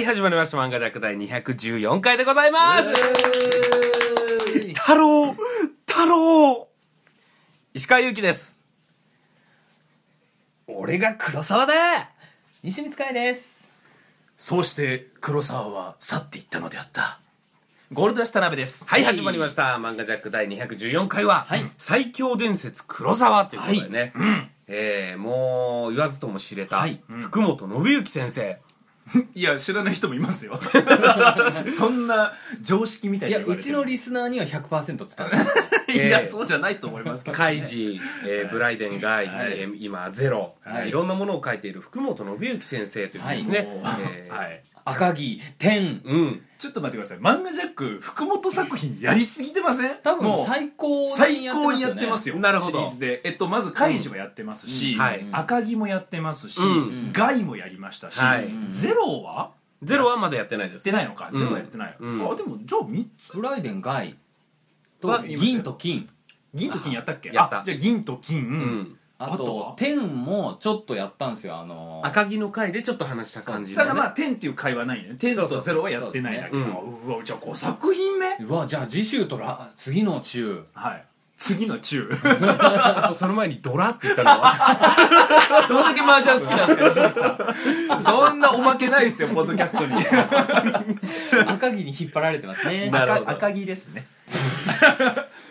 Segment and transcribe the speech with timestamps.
[0.00, 0.56] はい、始まりました。
[0.56, 2.90] 漫画ジャック第214回でございます。
[4.72, 5.34] 太郎、
[5.86, 6.68] 太郎。
[7.74, 8.54] 石川祐希です。
[10.68, 11.74] 俺が黒沢だ
[12.62, 13.68] 西光海です
[14.38, 17.20] そうして黒沢は去っていったのであった
[17.92, 19.76] ゴールドラッシュ田辺ですはい、始まりました。
[19.76, 21.46] 漫画ジャック第214回は、
[21.76, 24.14] 最強伝説黒沢ということでね、
[24.66, 28.60] えー、もう言わずとも知れた、はい福本信之先生。
[29.34, 30.58] いや知らない人もいますよ。
[31.66, 33.76] そんな常識みたいいに言われても。
[33.76, 36.26] やうちのリスナーには100%伝わるいや、えー。
[36.26, 39.60] そうじゃないと思いますけど、カイジ、えーブライデンガイ、はい。
[39.60, 40.88] えー今ゼロ、はい。
[40.88, 43.68] い、ろんなものを書いている福本信之先生というですね、はい。
[44.02, 44.62] えーはい。
[44.84, 46.00] 赤木天。
[46.04, 47.18] うんちょっと待ってください。
[47.18, 49.96] 漫画ジャック福本作品やりすぎてません？
[50.02, 52.34] 多分もう最高最高にやってますよ。
[52.34, 52.80] よなるほど。
[52.80, 53.22] シリーズで。
[53.24, 55.00] えっとまずカイジもやってますし、うん。
[55.00, 55.26] はい。
[55.32, 57.12] 赤木もやってますし、うん。
[57.12, 58.50] ガイもやりましたし、はい。
[58.68, 59.52] ゼロは？
[59.82, 61.38] ゼロはまだやってないですやってないのか、うん。
[61.38, 62.30] ゼロはやってない、うん。
[62.30, 63.32] あでもじゃあ3つ。
[63.32, 64.14] ブライデンガイ
[65.00, 66.10] とは銀と金。
[66.52, 67.30] 銀と金やったっけ？
[67.32, 67.60] やった。
[67.60, 69.64] あじゃあ銀と金、うんああとは？
[69.72, 75.14] と天もちょっとやったんですよあの赤木の回でちょっと話した感じただまああ10っていう会話ないね。
[75.18, 75.58] 10そうそう。
[75.58, 76.52] とゼロはやってないだけ。
[76.52, 76.72] そうです
[77.06, 77.10] う。
[77.12, 78.36] わじゃあ5作品目？
[78.46, 80.64] うわじゃあ次週とら次の週。
[80.72, 81.04] はい。
[81.36, 82.06] 次の中
[83.06, 85.66] あとその前にドラって言ったのは？
[85.68, 87.14] どんだけ麻雀好きなんですか西光
[87.88, 88.02] さん。
[88.02, 89.94] そんなおまけないですよポッドキャストに。
[91.48, 92.90] 赤木に引っ張られてますね。
[92.90, 93.30] なるほど。
[93.30, 94.06] 赤赤木ですね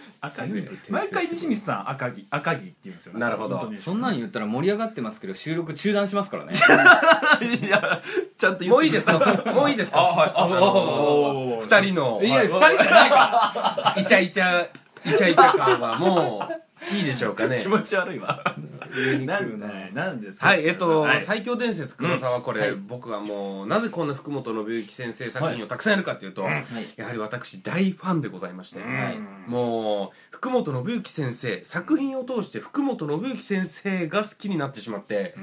[0.89, 3.19] 毎回西光さん赤木赤木って言うんですよね。
[3.19, 3.71] なるほど。
[3.77, 6.53] そんなに言ったら盛り上がってますけど収録中断しますからね。
[7.61, 8.01] いや
[8.37, 9.43] ちゃんと言ってもういいですか？
[9.53, 9.99] もういいですか？
[10.01, 10.31] あはい。
[10.35, 11.61] ああのおー。
[11.61, 12.19] 二人の。
[12.23, 14.65] いや二人じゃないかイチャイチャ
[15.05, 16.53] イチャイチャ感はもう
[16.95, 17.59] いいでしょうかね。
[17.61, 18.43] 気持ち悪いわ。
[19.25, 19.39] な。
[19.41, 20.47] んだなんですか？
[20.47, 21.21] はい、えっと、はい。
[21.21, 22.75] 最強伝説黒沢、これ、はい。
[22.75, 26.63] 僕はもう、なぜこんな福本信之先生作品をたくさんやるかというと、はい。
[26.95, 35.35] やはり私大ファンでございまして、はいもう、福本信之先生、作品を通して福本信之先生が好きになってしまって、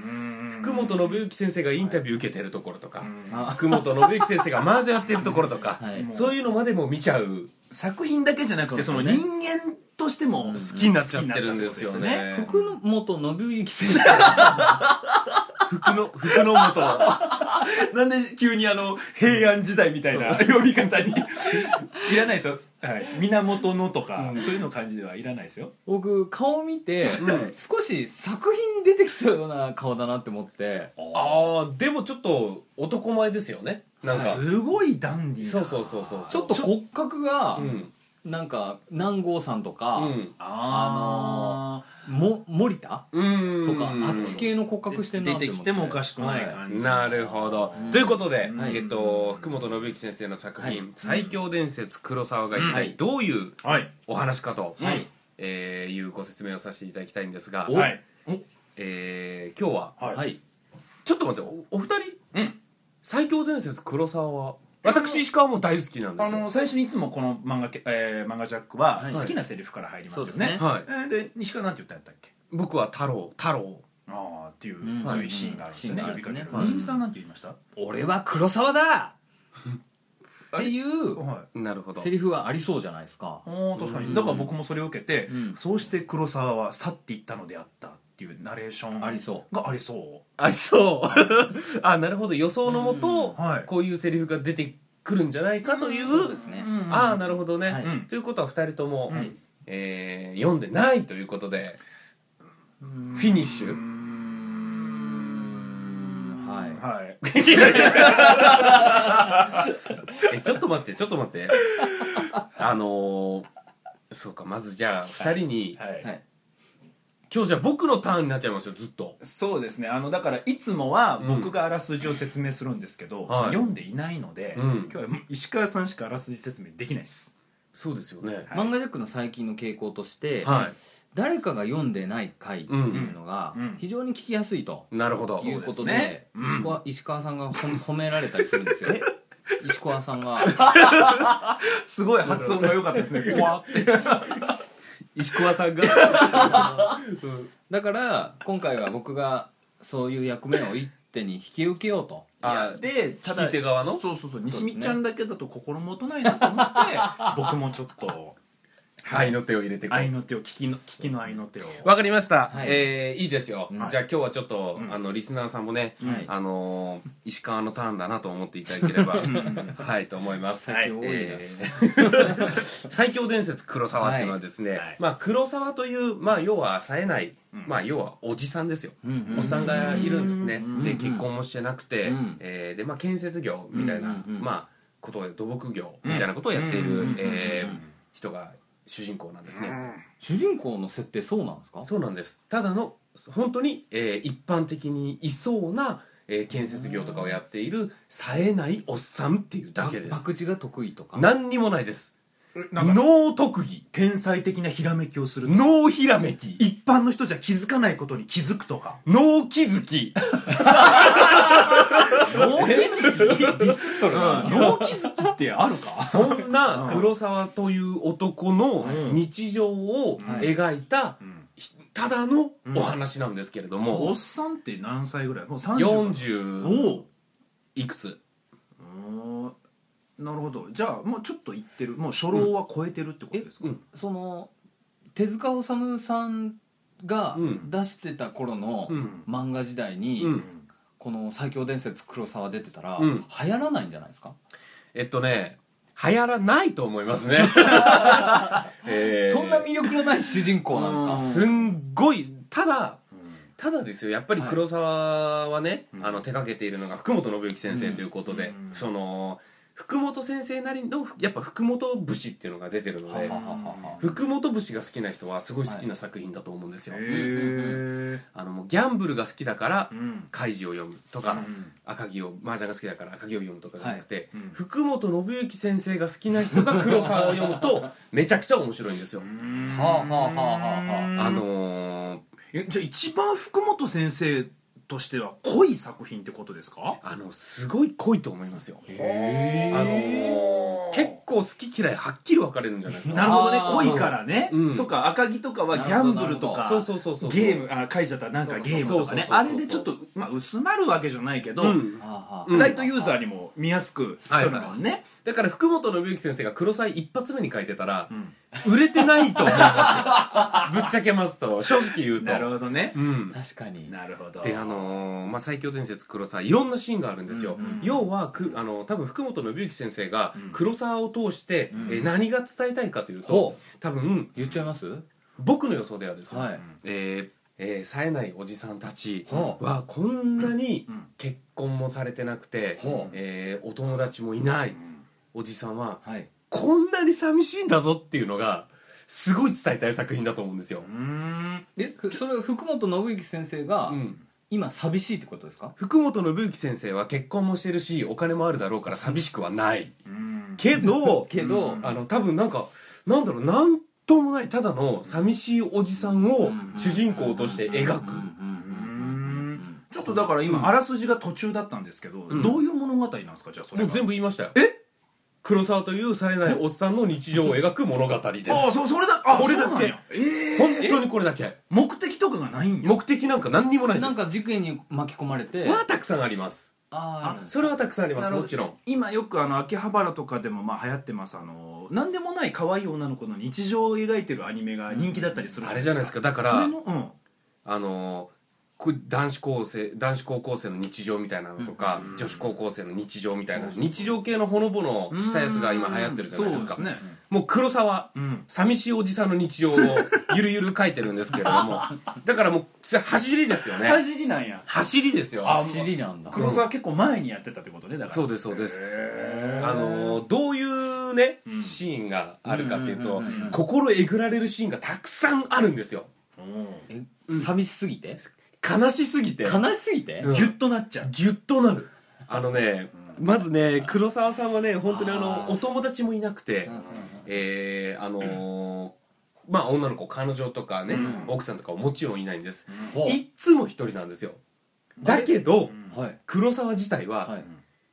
[0.61, 3.03] 福本信之先生がインタビュー受けてるところとか、
[3.33, 9.10] あ福本信之先生が麻雀やってるところとか、はいそういうのまでも見ちゃう、作品だけじゃなくてその人
[9.41, 12.34] 間としても好きになっちゃってるんですよね。
[12.38, 14.00] 福本信之先生
[15.66, 16.81] 福の、福の元。
[17.94, 21.15] なんで急にあの平安時代みたいな呼び方に。
[22.12, 25.72] いらないですよ、はい、源のとか、そういうの感じではいらないですよ。
[25.87, 27.53] 僕顔見て、うん。
[27.53, 30.93] 少し作品に出てきそうような顔だなって思って。
[30.97, 33.83] ああでもちょっと男前ですよね。
[34.03, 34.22] なんか。
[34.22, 35.50] すごいダンディーな。
[35.50, 36.27] そうそうそうそう。
[36.31, 37.93] ちょっと骨格がうん。
[38.25, 40.34] なんか南郷さんとか、うん。
[40.38, 43.06] あも森田？
[43.12, 43.67] うん。
[43.67, 47.91] とか、あっち系の骨ー格してんな出てきてもおかしくない感じ、なるほど、うん。
[47.91, 48.77] ということで、はい。
[48.77, 50.93] えっと福本信之先生の作品「はい。
[50.97, 52.95] 最強伝説黒沢」が一体はい。
[52.97, 53.91] どういうはい。
[54.06, 55.06] お話かと、はい。
[55.39, 58.03] えーいうご説明をさせていただきたいんですがお、はい。
[58.77, 60.41] えー今日ははいはい。
[61.05, 61.97] ちょっと待っておお二人、
[62.34, 62.61] うん。
[63.03, 64.56] 最強伝説黒沢は
[64.87, 66.37] 私石川も大好きなんですよ。
[66.39, 69.13] あの最初にいつもこの漫画け、えー、漫画ジャックははい。
[69.13, 70.85] 好きなセリフから入りますよね,、はい。
[70.89, 72.33] えーで西川なんて言ったんやったっけ？
[72.53, 73.33] 僕は太郎。
[73.37, 73.81] 太郎。
[74.09, 75.05] ああっていう、うん。
[75.05, 79.15] そういうシーンがあるんですよね、はい呼びかける、はい西見さんなんて言いました、俺は黒沢だ。
[80.57, 81.59] っていうはい。
[81.59, 82.01] なるほど。
[82.01, 83.43] セリフがありそうじゃないですか。
[83.47, 84.07] おー確かうん。
[84.09, 85.55] にだから僕もそれを受けて、うん。
[85.57, 87.89] そうして黒沢は去っていったのであった。
[87.89, 91.09] っていうナレーションありそがありそありそう。
[91.82, 92.34] あ なるほど。
[92.34, 93.65] 予想のもと、うんはい。
[93.66, 96.65] こういうセリフが出てくるんじゃないかという,、そうですね。
[96.66, 97.84] うんああなるほどね、はい。
[97.84, 98.00] うん。
[98.09, 99.31] ということは2人とも、はい。
[99.66, 101.78] えー読んでないということで
[102.81, 103.69] フフィニッシュ？
[103.71, 103.97] うーん。
[106.47, 106.71] はい。
[106.77, 107.19] はい。
[110.34, 111.48] えちょっと待ってちょっと待って。
[112.59, 113.45] あのー
[114.12, 116.03] そうかまずじゃあ2人に、はい。
[116.04, 116.22] はい
[117.33, 119.17] 今日じゃあ僕のターンになっちゃいますよずっと。
[119.23, 119.89] そうですね。
[119.89, 123.45] あのだからいつもは僕があらすじを説明するんですけど、はい。
[123.47, 124.89] 読んでいないので、うん。
[124.91, 127.34] 今日はもう石川さんしかあらすじ説明できないです。
[127.73, 128.34] そうですよね。
[128.34, 128.45] はい。
[128.47, 130.71] 漫画ジャックの最近の傾向として、は
[131.15, 133.63] 誰かが読んでない回っていうのがうん。
[133.63, 133.77] うん。
[133.79, 134.87] 非常に聞きやすいと。
[134.93, 135.41] いなるほど。
[135.45, 136.09] いうことそうですね。
[136.09, 136.45] でうん。
[136.45, 138.91] 石川石川さんが褒 褒められたりするんですよ。
[139.69, 140.39] 石川さんが
[141.87, 143.33] すごい発音が良かったですね。
[143.33, 143.84] 怖って
[145.16, 145.83] 石川さんが。
[147.71, 149.48] だから今回は僕が
[149.83, 152.24] そういう役目を一手に引き受けようと。
[152.42, 153.98] あいやでただ聞き手側の？
[153.98, 154.42] そうそうそう。
[154.42, 156.72] 西見ちゃんだけだと心もとないなと思って
[157.36, 158.35] 僕もちょっと
[159.13, 161.67] 愛の手を入れて愛の手を聞きの聞きの愛の手を。
[161.85, 162.67] わかりました、はい。
[162.69, 163.89] えーいいですよ、うん。
[163.89, 164.93] じゃあ今日はちょっと、うん。
[164.93, 166.25] あのリスナーさんもね、はい。
[166.27, 169.15] あのー石川のターンだなと思っていただければ
[169.77, 170.93] はいと思います、はい。
[171.03, 174.97] えー最強伝説黒沢っていうのはですね、はい。
[174.99, 177.65] まあ黒沢というまあ要は冴えない、うん。
[177.67, 182.37] まあ要はおじさんですよ、うんうんおっさんがいるんですね、うんで結婚もしてなくて、うん。
[182.41, 187.81] えーでまあ建設業みたいな、うんうんうんまあことを土木業みたいなことをやっている、うんえーうん
[188.13, 188.51] 人が
[188.86, 189.68] 主人公なんですね、
[190.21, 191.84] 主人公の設定そうなんですか？
[191.84, 192.42] そうなんです。
[192.48, 192.94] ただの
[193.34, 200.15] 本当に、えー一般的にいそうな、えー建設業とかをやっている冴えないおっさんっていうだけです。
[200.18, 201.18] 博打が得意とか？
[201.21, 202.15] 何にもないです。
[202.72, 203.84] 脳特技。
[203.92, 206.53] 天才的なひらめきをする脳ひらめき。
[206.53, 208.97] 一般の人じゃ気づかないことに気づくとか。
[209.06, 210.15] 脳気づき？
[212.34, 216.03] 脳気づきディスっとるな脳気づきってあるか？
[216.04, 219.13] そんな黒沢という男のうん。
[219.13, 221.19] 日常を描いた
[221.95, 225.47] ただのお話なんですけれどおもっさんって何歳ぐらい？
[225.47, 227.04] もう30 40お
[227.75, 228.21] いくつ。
[228.81, 229.53] お
[230.19, 230.69] なるほど。
[230.72, 231.97] じゃあもうちょっといってる。
[231.97, 233.81] もう初老は超えてるってことですか、うん。
[233.95, 234.51] その
[235.15, 236.54] 手塚治虫さん
[237.04, 237.71] がうん。
[237.71, 239.22] 出してた頃のうん。
[239.28, 240.45] 漫画時代に、うん
[240.98, 243.25] この「最強伝説黒沢」出てたら、うん。
[243.45, 244.33] 流行らないんじゃないですか？
[244.95, 245.59] えっとね
[246.04, 247.39] 流行らないと思いますね。
[248.87, 249.33] えー。
[249.33, 251.41] そんな魅力のない主人公なんですか？
[251.41, 252.98] すんごいただ
[253.57, 254.10] ただですよ。
[254.10, 256.07] やっぱり黒沢はね、うん。
[256.07, 258.73] あの手掛けているのが福本信之先生ということで、うん。
[258.73, 259.40] その
[259.76, 270.28] 福本先生なりのやっぱ福本節っていうのが出てるのではははは福本節が好きな人はすごい好きな作品だと思うんですよ、へえあのもうギャンブルが好きだからうん。
[270.31, 271.73] 怪事を読むとか、うん。
[271.85, 274.50] 赤城を麻雀が好きだから赤城を読むとかじゃなくて、うん。
[274.55, 282.21] 福本信之先生が好きな人が黒沢を読むと めちゃくちゃ面白いんですよ、はあはあはあはあはあのー
[282.55, 284.47] えじゃあ一番福本先生
[284.88, 286.99] としては濃い作品ってことですか？
[287.02, 288.80] あのすごい濃いと思いますよ。
[288.88, 293.16] へあのー結構好き嫌いはっきり分かれるんじゃないですか。
[293.16, 293.61] なるほどね。
[293.61, 294.73] 濃いからね、うん。
[294.73, 298.30] そっか赤城とかはギャンブルとかそうそうそうそうゲームあ書いちゃった。
[298.30, 299.26] なんかゲームとかね。
[299.28, 302.00] あれでちょっと、まあ、薄まるわけじゃないけど、うん。
[302.59, 308.33] ライトユーザーにも見やすくしとるからね、だから福本信之先生が黒沢一発目に書いてたらうん
[308.67, 310.83] 売れてないと思いますよ。
[310.83, 312.26] ぶっちゃけますと正直言うと。
[312.26, 313.33] なるほどね、うん。
[313.35, 313.91] 確かに。
[313.91, 314.43] なるほど。
[314.43, 320.50] であのーまあ、最強伝説黒沢いろんなシーンがあるんですよ、うんうん要はくあの多分福本信之先生がうん。
[320.53, 321.81] 黒沢を通して、うん。
[321.88, 324.87] えー何が伝えたいかというとほ多分言っちゃいます？
[325.38, 326.61] 僕の予想ではですよ、はい。
[326.85, 331.05] えーえー冴えないおじさんたちはこんなにうん。
[331.19, 333.11] 結婚もされてなくて、ほう。
[333.12, 334.76] えーお友達もいない
[335.35, 338.67] おじさんははいこんなに寂しいんだぞっていうのが
[339.07, 340.83] すごい伝えたい作品だと思うんですよ。
[340.88, 341.67] う、ん。
[341.76, 344.21] えふそれは福本信之先生がうん。
[344.49, 345.73] 今寂しいってことですか？
[345.75, 349.93] 福本信之先生は結婚もしてるしお金もあるだろうから寂しくはない。
[350.07, 350.55] うん。
[350.57, 351.87] けど けど、うん。
[351.87, 352.69] あの多分なんか
[353.07, 356.73] なんだろうなんともないただの寂しいおじさんをうん。
[356.76, 358.12] 主人公として描く。
[359.93, 362.43] ちょっとだから今、あらすじが途中だったんですけど、ん。
[362.43, 364.51] どういう物語なんですかじゃあそれもうが全部言いましたよ。
[364.55, 364.86] え？
[365.47, 368.50] 黒沢という冴えないおっさんの日常を描く物語です。
[368.50, 369.69] ああそそれだあこれだけ。
[369.69, 370.00] そうなんや。
[370.11, 371.59] ええ本当にこれだけ。
[371.71, 372.88] 目的とかがないんや。
[372.88, 374.09] 目的なんか何にもないです。
[374.09, 375.69] なんか事件に巻き込まれて。
[375.69, 378.31] はたくさんありますあそれはたくさんあります。
[378.33, 378.75] もちろん。
[378.87, 386.21] 今よくあの秋葉原とかでもまあ流行ってますあの何でもない可愛い女の子の日常を描いてるアニメが人気だったりするあれじゃないですか。
[386.21, 387.05] だからそれのうん。
[387.65, 388.36] あのー
[389.09, 393.90] 男子高生男子高校生の日常みたいなのとか、うん女子高校生の日常みたいなそうそうそう。
[393.90, 396.75] 日常系のほのぼのしたやつが今流行ってるじゃないですか。
[396.76, 397.16] そうですね。
[397.30, 398.45] もう黒沢うん。
[398.47, 399.76] 寂しいおじさんの日常を
[400.37, 401.80] ゆるゆる書いてるんですけれども。
[402.26, 403.88] だからもうそれ走りですよね。
[403.88, 404.62] 走りなんや。
[404.66, 405.49] 走りですよ。
[405.49, 406.30] あ走りなんだ。
[406.30, 408.14] 黒沢結構前にやってたってことねだから。
[408.14, 408.78] そうですそうです。
[409.64, 411.62] あのーどういうね、うん。
[411.64, 416.06] シーンがあるかっていうと、うんうんうんうん心えぐられるシーンがたくさんあるんですよ。
[416.88, 418.16] えうん寂しすぎて？
[418.63, 419.45] 悲しすぎて。
[419.45, 420.21] 悲しすぎて？
[420.21, 420.35] うん。
[420.35, 421.09] ギュッとなっちゃう。
[421.11, 421.89] ギュッとなる。
[422.29, 426.69] あのねまずね黒沢さんはね本当にあのお友達もいなくて、
[427.27, 428.91] えー、あのー
[429.49, 431.25] まあ女の子彼女とかね、うん。
[431.29, 433.09] 奥さんとかはもちろんいないんです、ほう。
[433.09, 434.33] いっつも一人なんですよ。
[435.01, 436.03] だけどうん。
[436.03, 436.19] はい。
[436.27, 437.45] 黒沢自体ははい。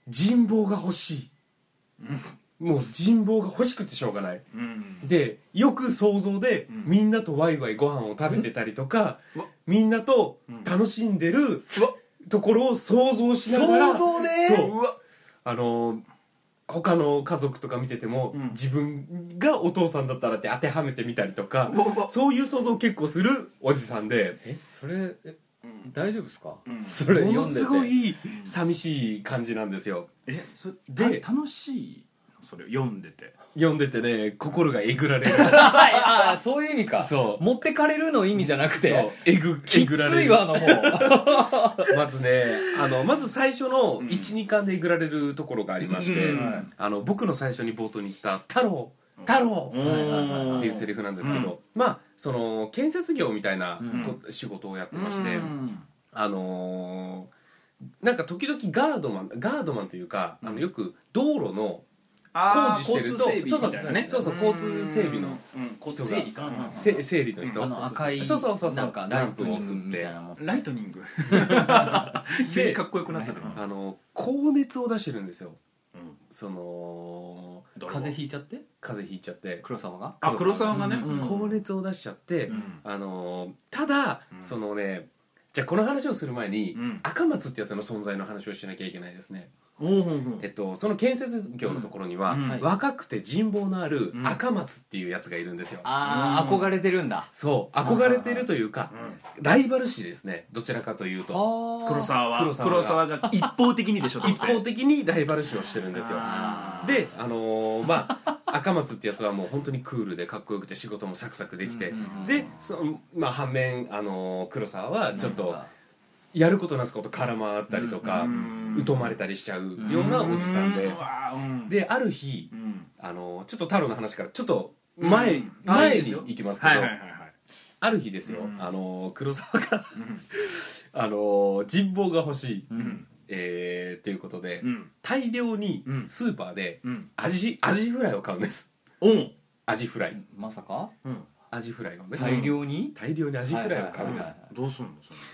[0.08, 1.32] 人望が欲しい
[2.64, 4.42] もう人望が欲しくてしょうがない。
[4.56, 5.08] うん。
[5.08, 6.84] でよく想像で、うん。
[6.86, 9.46] みんなとワイワイご飯を食べてたりとかうわ。
[9.68, 10.64] みんなとうん。
[10.64, 11.62] 楽しんでるうわ。
[12.30, 14.56] ところを想像しながら想像で？
[14.56, 14.70] そう。
[15.44, 16.02] あのー
[16.66, 18.50] 他の家族とか見てても、うん。
[18.52, 22.10] 自分がお父さんだったらって当てはめてみたりとかうわうわ。
[22.10, 25.92] そういう想像を結構するおじさんでえそれえうん。
[25.92, 26.56] 大丈夫ですか？
[26.66, 26.84] うん。
[26.86, 27.66] それもの読んでて。
[27.66, 28.16] すごい
[28.46, 30.08] 寂しい感じなんですよ。
[30.26, 31.98] えそでで楽しい？
[31.98, 32.04] の
[32.54, 33.34] それを読んでて。
[33.56, 35.34] 読んでてね心がえぐられる。
[35.36, 35.46] は
[35.90, 35.94] い
[36.34, 37.04] あーそういう意味か。
[37.04, 37.44] そう。
[37.44, 38.82] 持ってかれるの意味じゃなくそう。
[38.82, 40.18] てえぐえぐられる。
[40.18, 41.86] ついわの方。
[41.96, 42.46] まずね
[42.80, 44.08] あのまず最初のうん。
[44.08, 46.46] 12巻でえぐられるところがありまして、うん。
[46.46, 46.64] はい。
[46.78, 48.92] あの僕の最初に冒頭に言った「太郎。
[49.26, 55.80] 太郎!」はいはいはいっていうセリフなんですけど、まあその建設業みたいなこ仕事をやってまして、うん。
[56.12, 57.44] あのー
[58.02, 61.82] なんか時々ガードマンガードマンというか、あのよく道路の
[62.34, 64.08] 工事してると交通整備みたいなね。
[64.08, 65.78] そうそうそう交通整備のうん。
[65.80, 66.48] 交通整理か。
[66.48, 67.64] うんせ整理の人。
[67.64, 68.76] あの赤いそうそうそうそう。
[68.76, 71.02] なんかライトニングみたいなもんライトニング。
[72.54, 75.52] 急にかっこよくなったなあの高熱を出してるんですよ。
[75.96, 76.18] うん。
[76.32, 78.62] その風邪ひいちゃって？
[78.82, 79.60] 風邪ひいちゃって。
[79.64, 80.16] 黒沢が？
[80.22, 80.98] あ黒沢がね。
[81.28, 82.80] 高熱を出しちゃって、うん。
[82.84, 84.44] あのーただ、うん。
[84.44, 85.08] そのね
[85.54, 87.00] じゃあこの話をする前に、うん。
[87.04, 89.52] 赤松ってやつの存在の話をしなきゃいけないですね。
[89.80, 92.50] おうほうほうえっとその建設業のところには、うん。
[92.50, 92.62] はい。
[92.62, 94.26] 若くて人望のあるうん。
[94.28, 97.28] 赤松っていうやつがいるんですよ、ああ憧れてるんだ。
[97.32, 98.92] そう憧れているというか
[99.42, 101.86] ライバル視ですねどちらかというと。
[101.88, 102.40] 黒沢は。
[102.40, 102.72] 黒沢が。
[102.72, 104.48] 黒沢が一方的にでしょどうせ。
[104.48, 106.18] 一方的にライバル視をしてるんですよ。
[106.20, 106.88] あー。
[106.88, 111.94] であのーまあ赤松ってやつはもう本当にクールでかっこよくて仕事もサクサクできて、
[112.28, 115.56] でその、まあ、反面、あのー黒沢はちょっと
[116.34, 120.92] やることなすこと絡まったりとか、うん疎まれたりしちゃうようなおじさんで、
[121.70, 122.86] である日うん。
[123.00, 126.82] あのちょっと太郎の話からちょっと前,、前に行きますけど、
[127.80, 128.58] ある日ですよ、うん。
[128.60, 130.22] あの黒沢がうん。
[130.96, 134.92] あの人望が欲しい、うんえー、ということで、うん。
[135.02, 136.08] 大量にうん。
[136.08, 137.10] スーパーでうん。
[137.16, 138.72] アジアジフライを買うんです。
[139.02, 139.32] おう。
[139.66, 140.24] アジフライ。
[140.38, 140.92] まさか？
[141.04, 141.18] うん。
[141.50, 142.18] アジフライをね。
[142.18, 142.94] 大量に？
[142.94, 144.26] 大量にアジフライを買うんです。
[144.26, 144.92] はいはいはいどうすんの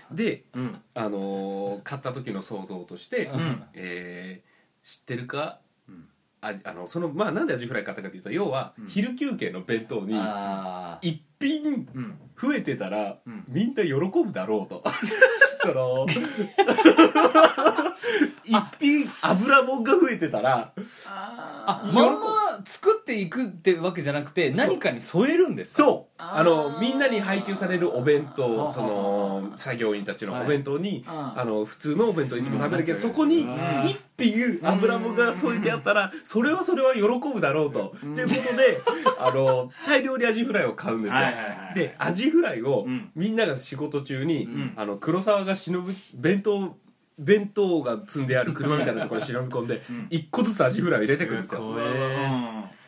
[0.08, 0.80] それでうん。
[0.94, 3.62] あのー買った時の想像として、うん。
[3.74, 4.50] えー
[4.82, 5.60] 知ってるか？
[5.88, 6.08] うん。
[6.40, 8.86] ああのそのまあなんでアジフライ買ったかというと要は、うん。
[8.86, 11.08] 昼休憩の弁当にあー。
[11.08, 12.18] 一品うん。
[12.40, 13.44] 増えてたら、うん。
[13.48, 14.82] みんな喜ぶだろうと
[15.62, 16.06] その
[18.44, 20.72] 一品油もんが増えてたら
[21.08, 25.84] ああまんま作っていくってわけじゃなくて何かに添えるんですか？
[25.84, 26.22] そう。
[26.22, 33.02] あのみんなに配給されるお弁当あその作業員たちのお弁当に、ああの普通のお弁当いつも食べるけど、うん。
[33.02, 33.86] そこにうん。
[33.86, 37.00] 一品油もんが添えてあったらそれはそれは喜
[37.32, 38.14] ぶだろうと、うん。
[38.14, 38.80] ということで
[39.18, 43.10] あの大量にアジフライを買うんですよ、はいはいはいでアジフライをうん。
[43.14, 44.74] みんなが仕事中に、ん。
[44.76, 46.76] あの黒沢が忍ぶ弁当
[47.20, 50.06] 弁当が積んである車みたいなところに忍び込んでうん。
[50.10, 51.60] 一個ずつアジフライを入れてくるんですよ、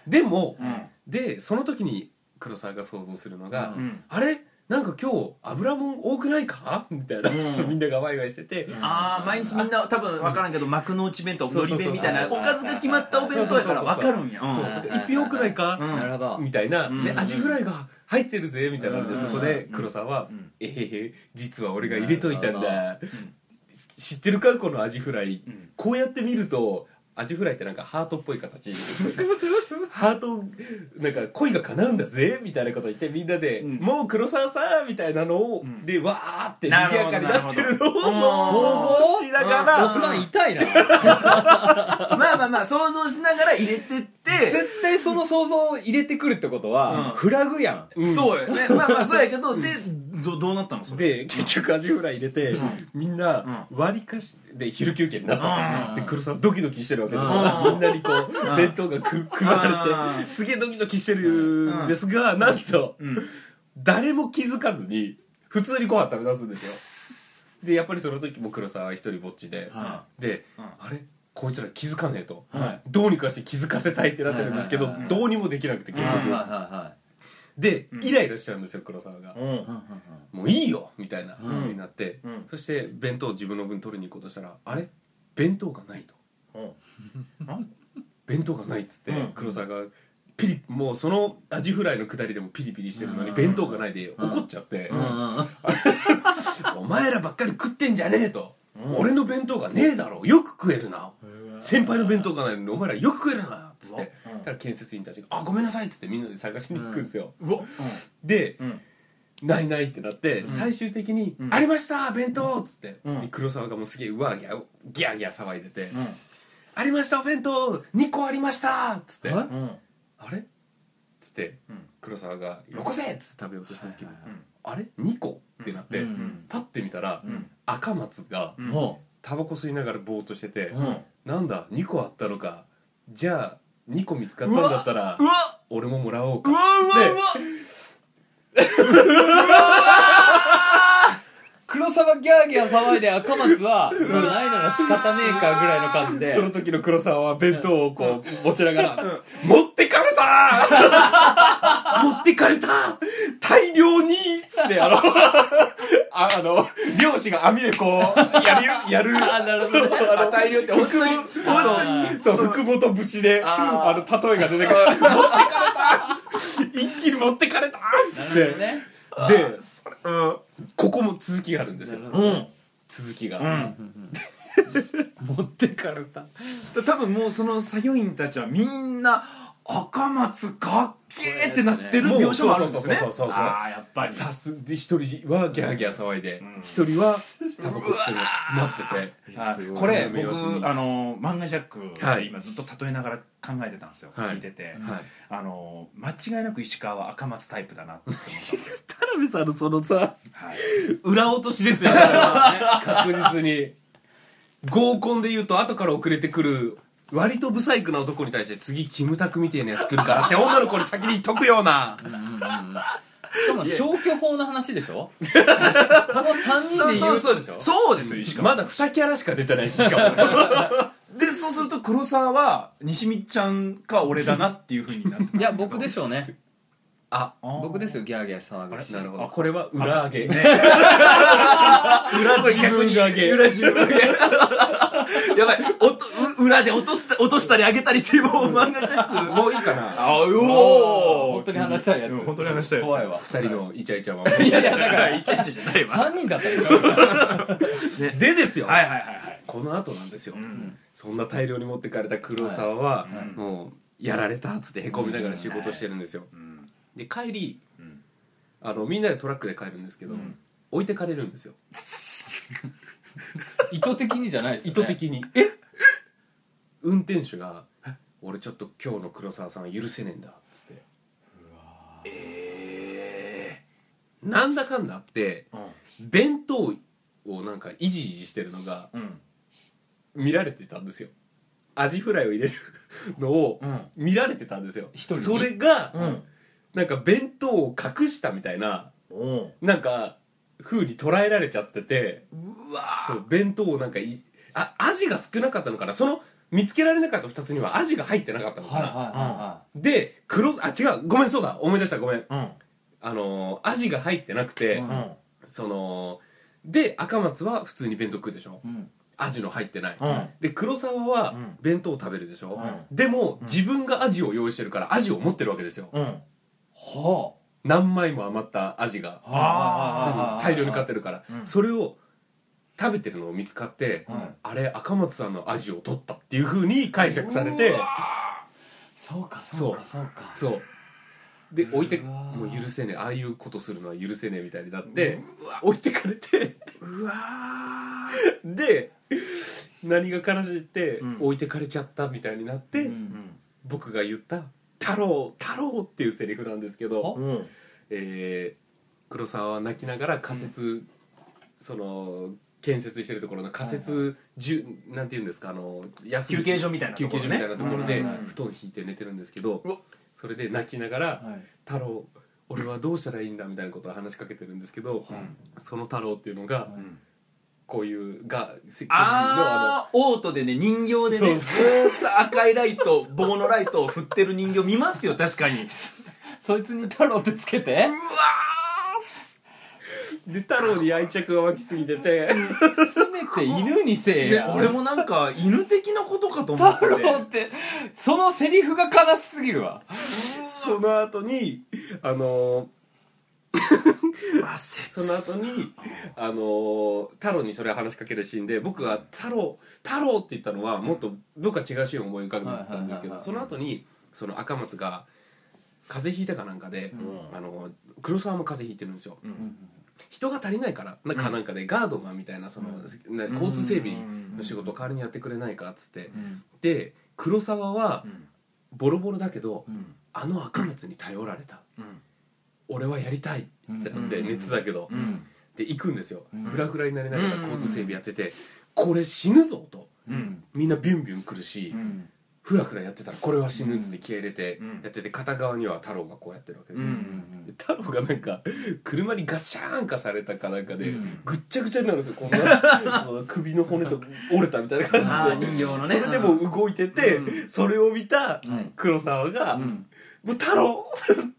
[0.06, 0.82] でも、うん。
[1.06, 2.10] でその時に
[2.40, 4.02] 黒沢が想像するのが、うん。
[4.08, 4.40] あれ？
[4.68, 6.86] なんか今日油もん多くないか？
[6.88, 7.32] みたいな、う
[7.66, 7.68] ん。
[7.68, 14.40] みんながワイワイしてて、ああ毎日みんな多分分からんけど幕の内弁当のり弁みたいなおかずが決まったお弁当やから分かるんや。
[14.88, 15.78] 一品多くないか、
[16.40, 17.04] みたいな、うん。
[17.04, 19.20] でアジフライが入ってるぜみたいなので、うん。
[19.20, 20.52] そこで黒沢は「うん。
[20.58, 22.98] えへへ実は俺が入れといたんだ、
[23.98, 24.56] 知ってるか？
[24.58, 25.68] このアジフライ、うん。
[25.76, 28.72] こうやって見るとアジフライってなんかハートっぽい形。
[29.90, 30.42] ハート
[30.96, 33.76] なんか恋が叶うんだぜみたいなこと言ってみんなで「うん。
[33.76, 35.84] もう黒沢さん」みたいなのを、うん。
[35.84, 49.68] でわーって賑やかになってるのを想像しながら、痛いなまあまあまあ想像しながら入れてって絶対その想像を入れてくるってことは、うんフラグやんうんそうよねまあまあそうやけどで
[50.22, 50.84] どどうなったの？
[50.84, 51.24] それ。
[51.24, 52.70] で結局アジフライ入れて、うん。
[52.94, 55.90] みんな割りかしで昼休憩になった。
[55.90, 55.94] うん。
[55.96, 57.40] で黒沢ドキドキしてるわけですよ。
[57.66, 57.72] うん。
[57.72, 63.18] みんなにこう弁当がく配られてすげえドキドキしてるんですがなんとうん。
[63.76, 67.68] 誰も気づかずに普通にご飯食べ出すんですよ。
[67.68, 70.64] でやっぱりその時も黒沢は一人ぼっちではでうん。
[70.64, 71.02] あれ？
[71.34, 72.44] こいつら気づかねえと。
[72.50, 72.80] はい。
[72.86, 76.92] どうにかして気づかせたいってなってるんですけどはいはいはいどうにもできなくて結はいはい局は
[77.58, 78.04] でうん。
[78.04, 79.34] イライラしちゃうんですよ黒沢が。
[79.34, 79.82] うん。
[80.32, 81.36] もういいよみたいな。
[81.40, 82.44] うになって、うん。
[82.48, 84.88] そして弁当を自分の分取りに行こうとしたらあれ？
[85.34, 86.14] 弁当がないと。
[86.54, 86.58] う
[87.52, 87.70] ん。
[88.26, 89.32] 弁当がないっつって、うん。
[89.34, 89.84] 黒沢が
[90.36, 93.34] ピリもうそのアジフライの下りでもピリピリしてるのにうん。
[93.34, 94.30] 弁当がないでうん。
[94.30, 94.88] 怒っちゃって。
[94.88, 94.98] うん。
[94.98, 95.46] うんうん
[96.76, 98.96] 「お前らばっかり食ってんじゃねえ」と「うん。
[98.96, 100.24] 俺の弁当がねえだろ。
[100.24, 101.12] よく食えるな。
[101.60, 104.12] 先輩の弁当がないのにお前らよく食えるな」っつって。
[104.26, 104.38] うん。
[104.38, 107.60] だから建設員たちが「あごめんなさい」っつってみんなで探しに行くんですよ、うわ。
[108.24, 108.80] でうん。
[109.42, 110.48] ないないってなって、ん。
[110.48, 111.52] 最終的に「うん。
[111.54, 114.62] ありました弁当!」っつって、黒沢がもうすげえうわギャ
[114.92, 115.88] ギャーギャー騒いでて、
[116.74, 119.70] ありましたお弁当2個ありました」っつって「えうん。
[120.18, 120.42] あれ?」っ
[121.20, 121.88] つってうん。
[122.00, 126.44] 黒沢が「よこせ!」っつって食べようとした時にはいはいうん「あれ ?2 個?」ってなって、うん。
[126.48, 127.50] パッて見たら、うん。
[127.66, 128.54] 赤松が
[129.22, 130.96] タバコ吸いながらぼーっとしてて、うん。
[131.24, 132.64] なんだ2個あったのか。
[133.10, 133.58] じゃあ
[133.90, 135.16] 2個見つかったんだったら
[135.70, 137.22] 俺ももらおうかうわうわうわ
[141.72, 146.34] 黒沢ギャーギャー騒いで赤松はも うないなら仕方ねえかぐらいの感じで。
[146.34, 148.96] その時の黒沢は弁当をこう持ちながら
[149.42, 150.68] 「持ってかれた
[152.04, 152.68] 持ってかれた
[153.40, 154.96] 大量に!」っつってあの
[156.12, 159.16] ああの漁師が網でこうやる やる。
[159.16, 159.96] あなるほどね。
[159.98, 162.20] そうあの大量って本当にそう本当に。
[162.20, 164.86] そう福本節でああの例えが出てくる。
[164.86, 167.80] 持ってかれた一気に持ってかれたっ
[168.12, 168.40] つって。
[168.40, 168.91] なるほどね
[169.28, 169.58] で、
[170.04, 170.36] うん、
[170.76, 172.00] ここも続きがあるんですよ。
[172.00, 172.46] うん
[172.88, 173.92] 続きが、うん。
[175.36, 176.26] 持ってかれた。
[176.84, 179.24] 多分もうその作業員たちはみんな
[179.64, 182.96] 赤松かっけーってなってる描写もあるんですね。
[182.96, 184.12] そうそうそうそうああやっぱり。
[184.12, 187.16] さすで一人はギャーギャー騒いでうん一、人は
[187.60, 189.78] タバコ吸って待ってて。
[189.78, 192.22] これ僕あの漫画ジャックはい。
[192.22, 194.28] で今ずっと例えながら考えてたんですよ、はい。
[194.34, 195.00] 聞いてて、はい。
[195.28, 200.16] あの間違いなく石川は赤松タイプだなって思ったんですよ、 田辺さんのそのさは
[200.54, 201.90] い、裏落としですよ
[202.82, 203.74] 確実に。
[204.70, 206.78] 合コンで言うと後から遅れてくる
[207.12, 211.98] 割とブサイクな男に対して次キムタクみたいなやつ作るからって女の子に先に解くような。
[212.02, 212.38] うんうんうん。
[212.38, 215.10] しかも消去法の話でしょ？
[215.20, 217.56] この3人で言うとでしょ？
[217.58, 218.50] そうですよ石川。
[218.50, 220.14] まだ2キャラしか出てないししかも。
[221.18, 226.36] でそうすると黒沢は西見ちゃんか俺だなっていうふうになってますいや僕でしょうね。
[227.10, 227.34] あ。
[227.42, 229.28] 僕ですよギャーギャー騒ぐしなるほど。
[229.28, 230.44] これは裏上げ、ね
[232.20, 233.30] 裏自分上げ。
[233.30, 233.94] 裏自分上げ
[235.38, 235.58] やばい。
[235.80, 236.06] おと
[236.38, 239.32] う裏で落とす落としたり上げたりっていうもう漫画ジャック。
[239.32, 239.94] もういいかな。
[239.96, 241.32] あうおー。
[241.34, 242.12] 本当に話したいやつ。
[242.12, 242.88] うん本当に話したいやつ。
[242.88, 243.18] 怖いわ。
[243.18, 244.42] 二人のイチャイチャは。
[244.42, 245.16] いやいやだから。
[245.16, 249.42] イチャイチャじゃないわ3人だったでしょでですよ、はいはいはいはい。
[249.46, 250.76] この後なんですよ、うん。
[250.94, 256.68] そんな大量に持ってかれた黒沢は、もうやられたっつってへこみながら仕事してるんですよ、うん。
[256.96, 258.02] で帰りうん。
[258.60, 260.36] あのみんなでトラックで帰るんですけど、うん。
[260.70, 261.52] 置いてかれるんですよ
[263.72, 264.82] 意図的にじゃないです意よね。
[264.82, 265.24] 図的に。
[265.34, 265.58] え？
[266.82, 267.64] 運転手が
[268.22, 270.82] 「俺ちょっと今日の黒沢さんは許せねえんだ」っつって。
[272.04, 273.62] え
[274.22, 275.66] なんだかんだあってえ
[276.00, 276.74] 弁当
[277.26, 279.20] をなんかいじいじしてるのがうん。
[280.14, 281.08] 見られてたんですよ。
[281.74, 282.54] アジフライを入れる
[283.18, 283.90] のをうん。
[283.96, 284.90] 見られてたんですよ。
[284.92, 286.22] 一人にそれが、うん。
[286.74, 289.54] なんか弁当を隠したみたいなおう。
[289.62, 290.18] なんか
[290.62, 294.20] 風に捉えられちゃっててうわそう弁当をなんかい
[294.54, 295.92] あアジが少なかったのかな。
[295.92, 296.20] その
[296.50, 301.08] 見つけられなかった2つにはアジが入ってなかったのかな、はいはいはで黒あ違う。
[301.08, 301.58] ごめんそうだ。
[301.60, 301.98] 思い出した。
[301.98, 302.24] ごめん。
[302.28, 302.48] うん。
[303.00, 304.88] あのーアジが入ってなくて、うん。
[304.88, 305.06] うん
[305.46, 306.20] その
[306.64, 308.60] で赤松は普通に弁当食うでしょ？
[308.64, 308.90] うん。
[309.16, 310.28] アジの入ってない、うん。
[310.40, 311.58] で黒沢はうん。
[311.60, 312.96] 弁当を食べるでしょ、うん。
[312.96, 315.88] でも、自分がアジを用意してるからアジを持ってるわけですよ。
[315.92, 316.02] うん。
[316.74, 317.32] は
[317.64, 319.20] 何枚も余ったアジが
[320.42, 321.46] 大量に買ってるから、うん。
[321.46, 321.96] それを
[322.78, 327.70] 食べてるのを見つかって、はいあれ赤松さんのアジを取ったっていうふうに解釈されて。
[327.70, 327.88] うわ
[328.96, 330.04] そうかそうかそう。
[330.04, 330.10] か。
[330.34, 330.62] そう。
[331.52, 335.20] で置いてうわもう許せねえああいうことするのは許せねえみたいになって
[335.60, 336.56] 置いてかれて。
[336.80, 337.12] うわ
[338.44, 338.92] で
[339.82, 341.16] 何が悲しいって、うん。
[341.20, 343.38] 置いてかれちゃったみたいになって、うんうん。
[343.64, 344.44] 僕が言った
[344.84, 347.46] 「太郎太郎」っていうセリフなんですけど、うん。
[347.90, 348.62] えー
[349.12, 350.82] 黒沢は泣きながら仮設、
[351.58, 352.30] その
[352.62, 355.84] 建設してるところの仮設、じゅなんていうんですかあの
[356.26, 357.18] 休憩所みたいなところね。
[357.18, 358.26] 休憩所みたいなところでうんうんうん。
[358.26, 359.62] 布団引いて寝てるんですけど、
[360.14, 362.06] それで泣きながらはい「太郎
[362.48, 365.06] 俺はどうしたらいいんだ」みたいなことを話しかけてるんですけど、
[365.58, 366.72] その太郎っていうのがはい。
[366.78, 366.98] うん
[367.72, 375.66] こういうがせああオートでね人形でねずーっと赤いライト棒のライトを振ってる人形見ますよ確かに。
[376.38, 377.88] そいつに太郎ってつけて。
[380.26, 382.28] で太郎に愛着が湧きすぎてて。
[382.28, 387.50] せめて犬にせえでや俺もなんか犬的なことかと思って太て郎って
[387.94, 389.82] そのセリフが悲しすぎるわ。
[389.96, 391.62] その後に
[392.02, 392.81] あのう
[394.42, 395.72] わ切その後に
[396.16, 405.04] あのー太郎にそれを話しかけるシーンで僕が「太郎太郎」って言ったのはもっと僕は違うシーンを思い浮かべてたんですけどその後にその赤松が
[405.88, 407.36] 風邪ひいたかなんかで、うん。
[407.36, 407.70] あの
[408.02, 409.18] 黒沢も風邪ひいてるんですよ。
[409.22, 409.56] うん。
[410.08, 411.16] 人が足りないからなん。
[411.16, 413.96] かなんかでガードマンみたいなその、ね交通整備
[414.36, 416.10] の仕事を代わりにやってくれないかっつって。
[416.14, 416.42] うん。
[416.60, 418.28] で黒沢はうん。
[418.74, 419.94] ボロボロだけどうん。
[420.12, 421.62] あの赤松に頼られた。
[421.78, 421.84] うん
[422.72, 424.28] 俺はやりたいってなってうん。
[424.28, 424.88] 熱だけど。
[424.90, 425.24] うん。
[425.56, 426.24] で行くんですよ。
[426.34, 426.44] うん。
[426.44, 428.32] フラフラになりながら交通整備やってて
[428.74, 429.88] これ死ぬぞと。
[430.08, 430.42] うん。
[430.54, 432.08] みんなビュンビュン来るしうん。
[432.42, 434.68] フラフラやってたらこれは死ぬっつって気合い入れてうん。
[434.82, 436.88] やってて片側には太郎がこうやってるわけですよ。
[436.88, 438.40] うんで太郎がなんか
[438.82, 441.18] 車にガシャーンかされたかなんかでうん。
[441.24, 442.14] ぐっちゃぐちゃになるんですよ。
[442.18, 444.00] こんな 首の骨と
[444.32, 445.52] 折れたみたいなあ感じで。
[445.52, 445.64] ね。
[445.64, 447.48] それでも動いててうん。
[447.48, 448.72] それを見たはい。
[448.76, 449.86] 黒沢がうん
[450.24, 450.86] 「もう太郎!」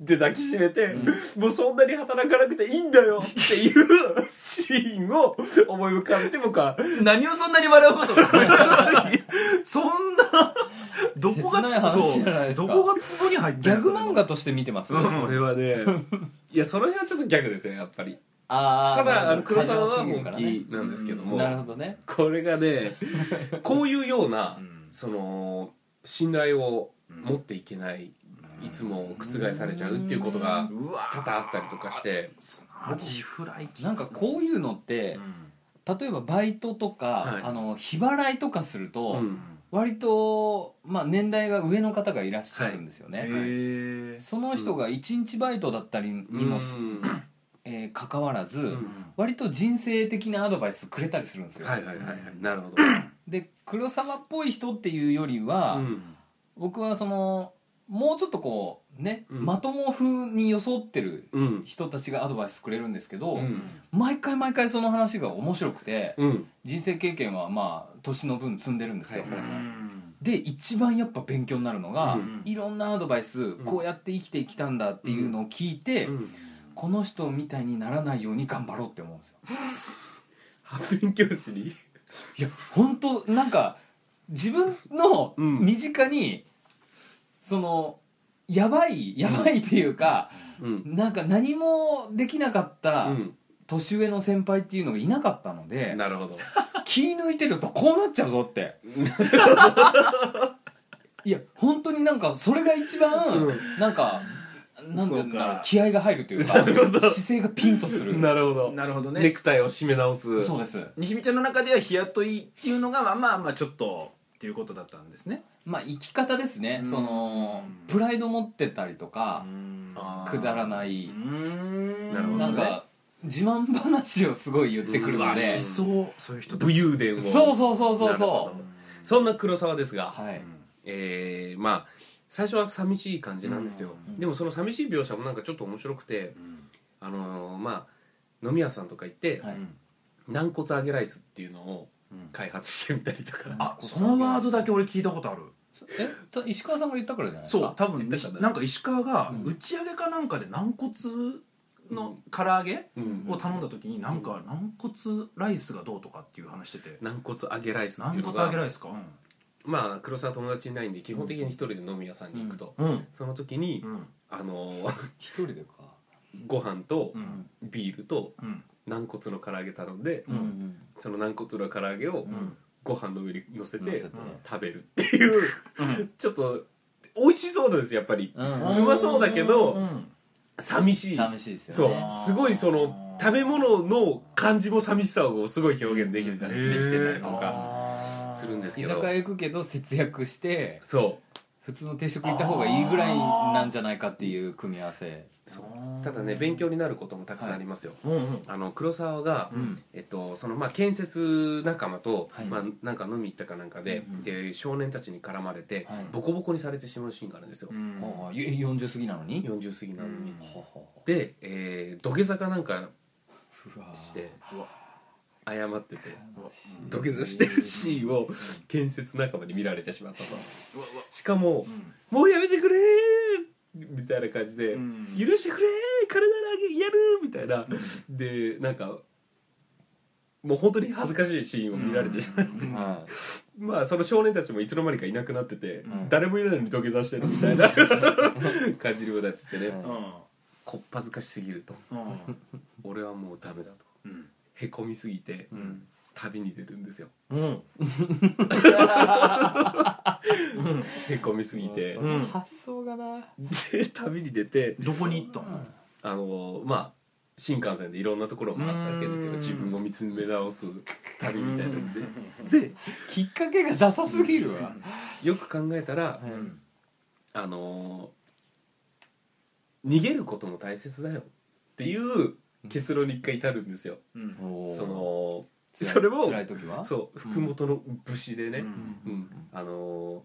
[0.03, 1.05] って抱きしめてうん
[1.41, 5.35] 「もうそんなに働かなくていいんだよ!」っていうシーンを
[5.67, 6.75] 思い浮かべて僕は。
[7.01, 8.27] 何をそんなに笑うことが
[9.63, 9.83] そん
[10.15, 10.53] な
[11.17, 12.67] どこが切ない話そうじゃないですか。
[12.67, 14.93] どこがツボに入ってギャグ漫画画として見てます？
[14.93, 15.77] うんこれはね。
[16.51, 18.17] いやその辺はちょっとギャグですよやっぱり。
[18.49, 21.37] あーただあの黒沢は本気なんですけども。
[21.37, 21.97] なるほどね。
[22.05, 22.95] これがね
[23.63, 24.73] こういうようなうん。
[24.91, 25.71] その
[26.03, 28.11] 信頼を持っていけない
[28.63, 32.31] いつも覆されちゃうっていうことがうわ多々あったりとかして。
[32.97, 35.43] ジフライなんかこういうのってうん
[35.85, 37.43] 例えばバイトとか、はい。
[37.43, 39.39] あの日払いとかすると、うん。
[39.71, 47.01] 割と、まあ、年代が上の方がいらっしゃるんですよね、へえその人が1日バイトだったりにも、うん。
[47.65, 49.13] えー関わらず、ん。
[49.17, 52.17] 割と人生的なアドバイスくれたりするんですよ、はいはいはいはい。
[52.39, 52.75] なるほど。
[53.27, 56.03] で黒沢っぽい人っていうよりは、うん。
[56.55, 57.53] 僕はその
[57.89, 59.45] もうちょっとこうね、うん。
[59.45, 61.63] まとも風に装ってるうん。
[61.65, 63.61] 人たちがアドバイスくれるんですけど、うん。
[63.91, 66.47] 毎回毎回その話が面白くて、うん。
[66.63, 69.39] 人生経験はまあ年の分積んでるんですよ、はいはい
[70.23, 72.41] で一番やっぱ勉強になるのが、うん。
[72.45, 76.29] いろんなアドバイス、こうやって生きてきたんだっていうのを聞いて、うん。
[76.75, 79.97] この人みたいにならないように頑張ろうって思うんですよ。
[81.01, 81.67] 勉強しに？
[81.67, 83.77] いや本当なんか
[84.29, 85.59] 自分のうん。
[85.59, 86.45] 身近に、
[87.43, 87.99] その
[88.47, 90.95] やばいやばいっていうか、うん。
[90.95, 93.35] なんか何もできなかったうん。
[93.65, 96.37] 年上の先輩っていうのがいなかったので、なるほど。
[96.85, 98.75] 気抜いてるとこうなっちゃうぞって。
[101.25, 104.21] いや本当になんかそれが一番、うなんか
[104.89, 106.99] なんかう気合が入るというかなるほど。
[106.99, 108.19] 姿勢がピンとする。
[108.19, 108.71] なるほど。
[108.71, 109.21] なるほどね。
[109.21, 110.43] ネクタイを締め直す。
[110.43, 110.85] そうです。
[110.97, 114.12] 西見ちゃんの中では日雇いっていうのがまあまあまあちょっと
[114.43, 115.41] っていうことだったんですね。
[115.63, 116.81] まあ生き方ですね。
[116.83, 116.89] うん。
[116.89, 119.45] そのプライド持ってたりとか
[120.29, 121.05] くだらない。
[121.05, 122.13] うん。
[122.13, 122.37] なるほどね。
[122.39, 122.85] なんか
[123.23, 126.07] 自慢話をすごい言ってくるうわのでしそう。
[126.17, 127.21] そういう人武勇伝を。
[127.21, 128.55] そうそうそうそうそど。
[129.01, 130.41] そんな黒沢ですが、うはい。
[130.83, 131.87] えーまあ
[132.27, 134.19] 最初は寂しい感じなんですよ、うん。
[134.19, 136.35] でもその寂しい描写もなんかちょっと面白くて
[136.99, 139.55] あのーまあ飲み屋さんとか行って、はい。
[140.27, 141.87] 軟骨揚げライスっていうのを
[142.31, 145.43] 開発してみたりとか、あそのワードだけ俺聞いたことある。
[145.99, 147.67] えた石川さんが言ったからじゃないですか？
[147.67, 149.43] そう多分ななんか石川がうん。
[149.43, 150.93] 打ち上げかなんかで軟骨
[151.91, 153.25] の唐揚げうん。
[153.29, 154.93] を頼んだ時になんか軟骨
[155.35, 158.33] ライスがどうとかっていう話してて軟骨揚げライスって軟いうのが。
[158.33, 158.89] 骨揚げライスか？
[159.65, 162.85] まあ黒沢友達いないんで基本的に一人で飲み屋さんに行くと、うん。
[162.87, 163.07] うん。
[163.11, 164.07] その時に、うん。
[164.29, 165.83] あのー一人でか。
[166.47, 167.49] ご飯とうん。
[167.61, 170.75] ビールとうん軟骨の唐揚げ頼んで、うんうん。
[170.99, 172.57] その軟骨の唐揚げをん。
[172.83, 174.09] ご飯の上に乗せて乗せて。
[174.45, 175.41] 食べるっていう
[176.17, 176.65] ちょっと
[177.15, 178.77] 美味しそうなんですよやっぱり、うん。
[178.79, 180.07] うまそうだけどうん
[180.59, 181.17] 寂しい。
[181.17, 181.91] 寂しいですそう。
[181.91, 188.95] よねすごいその食べ物の感じも寂しさをすごい表現できてたりできてたりとかするんです居けど。
[188.95, 191.19] 酒屋行くけど節約してそ
[191.61, 195.05] 普通の定食行った方がいいぐらいなんじゃないかっていう組み合わせ。
[195.07, 195.23] うそう
[196.01, 198.41] ただね勉強になることもたくさんありますよ、うんうん。
[198.47, 199.81] あの黒沢が、うん。
[199.93, 202.45] えっと、そのまあ建設仲間と、はい。
[202.45, 204.23] まあ、なんか飲み行ったかなんかで,、うんうん。
[204.23, 206.05] で少年たちに絡まれて、はい。
[206.11, 207.99] ボコボコにされてしまうシーンがあるんですよ、うん。
[208.01, 208.31] ああ。
[208.33, 210.37] ゆ40過ぎなのに？40過ぎなのに、うん。
[210.39, 212.89] はははで、えー土下座かなんか
[213.95, 214.67] してうわ
[215.45, 216.17] 謝ってて
[216.89, 218.27] 土下座してるシーンを
[218.67, 220.29] 建設仲間に見られてしまったと。
[221.11, 222.79] しかもうん「もうやめてくれー!」
[223.75, 225.07] みたいな感じで「うん。
[225.17, 227.65] 許してくれー金なげやる!」みたいな。
[228.09, 228.99] でなんか
[230.43, 232.19] もう本当に恥ずかしいシーンを見られて。
[232.21, 233.05] しまって、 は
[233.57, 236.09] まあその少年たちもいつの間にかいなくなってて、ん。
[236.09, 237.69] 誰もいないのに土下座してるみたいな。
[238.77, 239.83] 感じにもなっててね、うん。
[240.65, 241.75] こっぱずかしすぎると。
[241.91, 242.37] うん。
[242.83, 243.85] 俺はもうダメだと。
[244.05, 244.27] うん。
[244.55, 245.47] へこみすぎて。
[245.51, 247.09] うん旅に出るんですよ。
[247.29, 247.39] うん。
[251.09, 251.95] へこみすぎて。
[251.95, 253.27] その発想がな。
[253.71, 254.75] で旅に出て。
[254.79, 255.65] どこに行ったの？
[256.03, 256.93] あのまあ
[257.35, 259.31] 新幹線でいろんなところを回ったわけですよ。
[259.31, 259.37] うん。
[259.37, 260.67] 自分を見つめ直す
[261.19, 261.93] 旅みたいなん
[262.49, 262.59] で。
[262.59, 262.73] で
[263.09, 264.75] きっかけがダサすぎるわ。
[265.23, 266.61] よく考えたら、うん。
[267.33, 268.23] あのー
[269.85, 271.23] 逃げることも大切だよっ
[271.75, 272.35] ていう
[272.69, 274.37] 結論に一回至るんですよ、うん。
[274.77, 276.85] そのそれも辛い時は？
[276.85, 278.67] そう福本の武士でね、うん。
[279.05, 279.29] うん。
[279.51, 280.21] あのー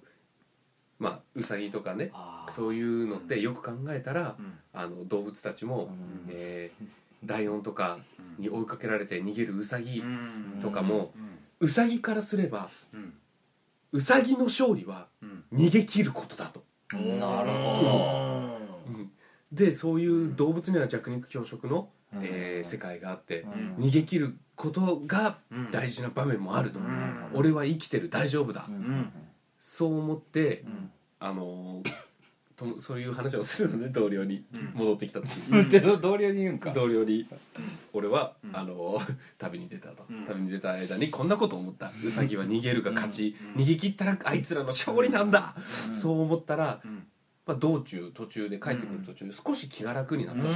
[0.99, 2.11] まあウサギとかね
[2.49, 4.59] そういうのってよく考えたら、うん。
[4.73, 6.27] あの動物たちも、うん。
[6.31, 6.85] えー
[7.27, 7.99] ライオンとか
[8.39, 10.59] に追いかけられて逃げるウサギうん。
[10.61, 11.39] とかも、うん。
[11.61, 13.15] ウサギからすればうん。
[13.91, 15.45] ウサギの勝利はうん。
[15.53, 19.11] 逃げ切ることだと、なるほうん。
[19.51, 23.75] でそういう動物には弱肉強食の、うんえー世界があって、うん。
[23.79, 25.71] 逃げ切ることがうん。
[25.71, 26.83] 大事な場面もあると、う。
[26.83, 27.31] ん。
[27.35, 28.69] 俺は生きてる大丈夫だ、
[29.59, 30.91] そう思って、うん。
[31.21, 31.93] あのー
[32.59, 34.71] とそういう話をするのね同僚にうん。
[34.75, 35.29] 戻ってきた時。
[36.01, 36.73] 同僚に言うんか。
[36.73, 37.29] 同僚に
[37.93, 38.57] 俺は、うん。
[38.57, 40.25] あのー 旅に出たと、うん。
[40.27, 41.93] 旅に出た間にこんなこと思った。
[42.05, 43.63] ウサギは逃げるが勝ち、うん。
[43.63, 45.55] 逃げ切ったらあいつらの勝利なんだ、
[45.89, 45.95] うん。
[45.95, 47.07] そう思ったら、うん。
[47.47, 50.49] まあ、道中途中で帰ってくる途中で少し気が楽になったと、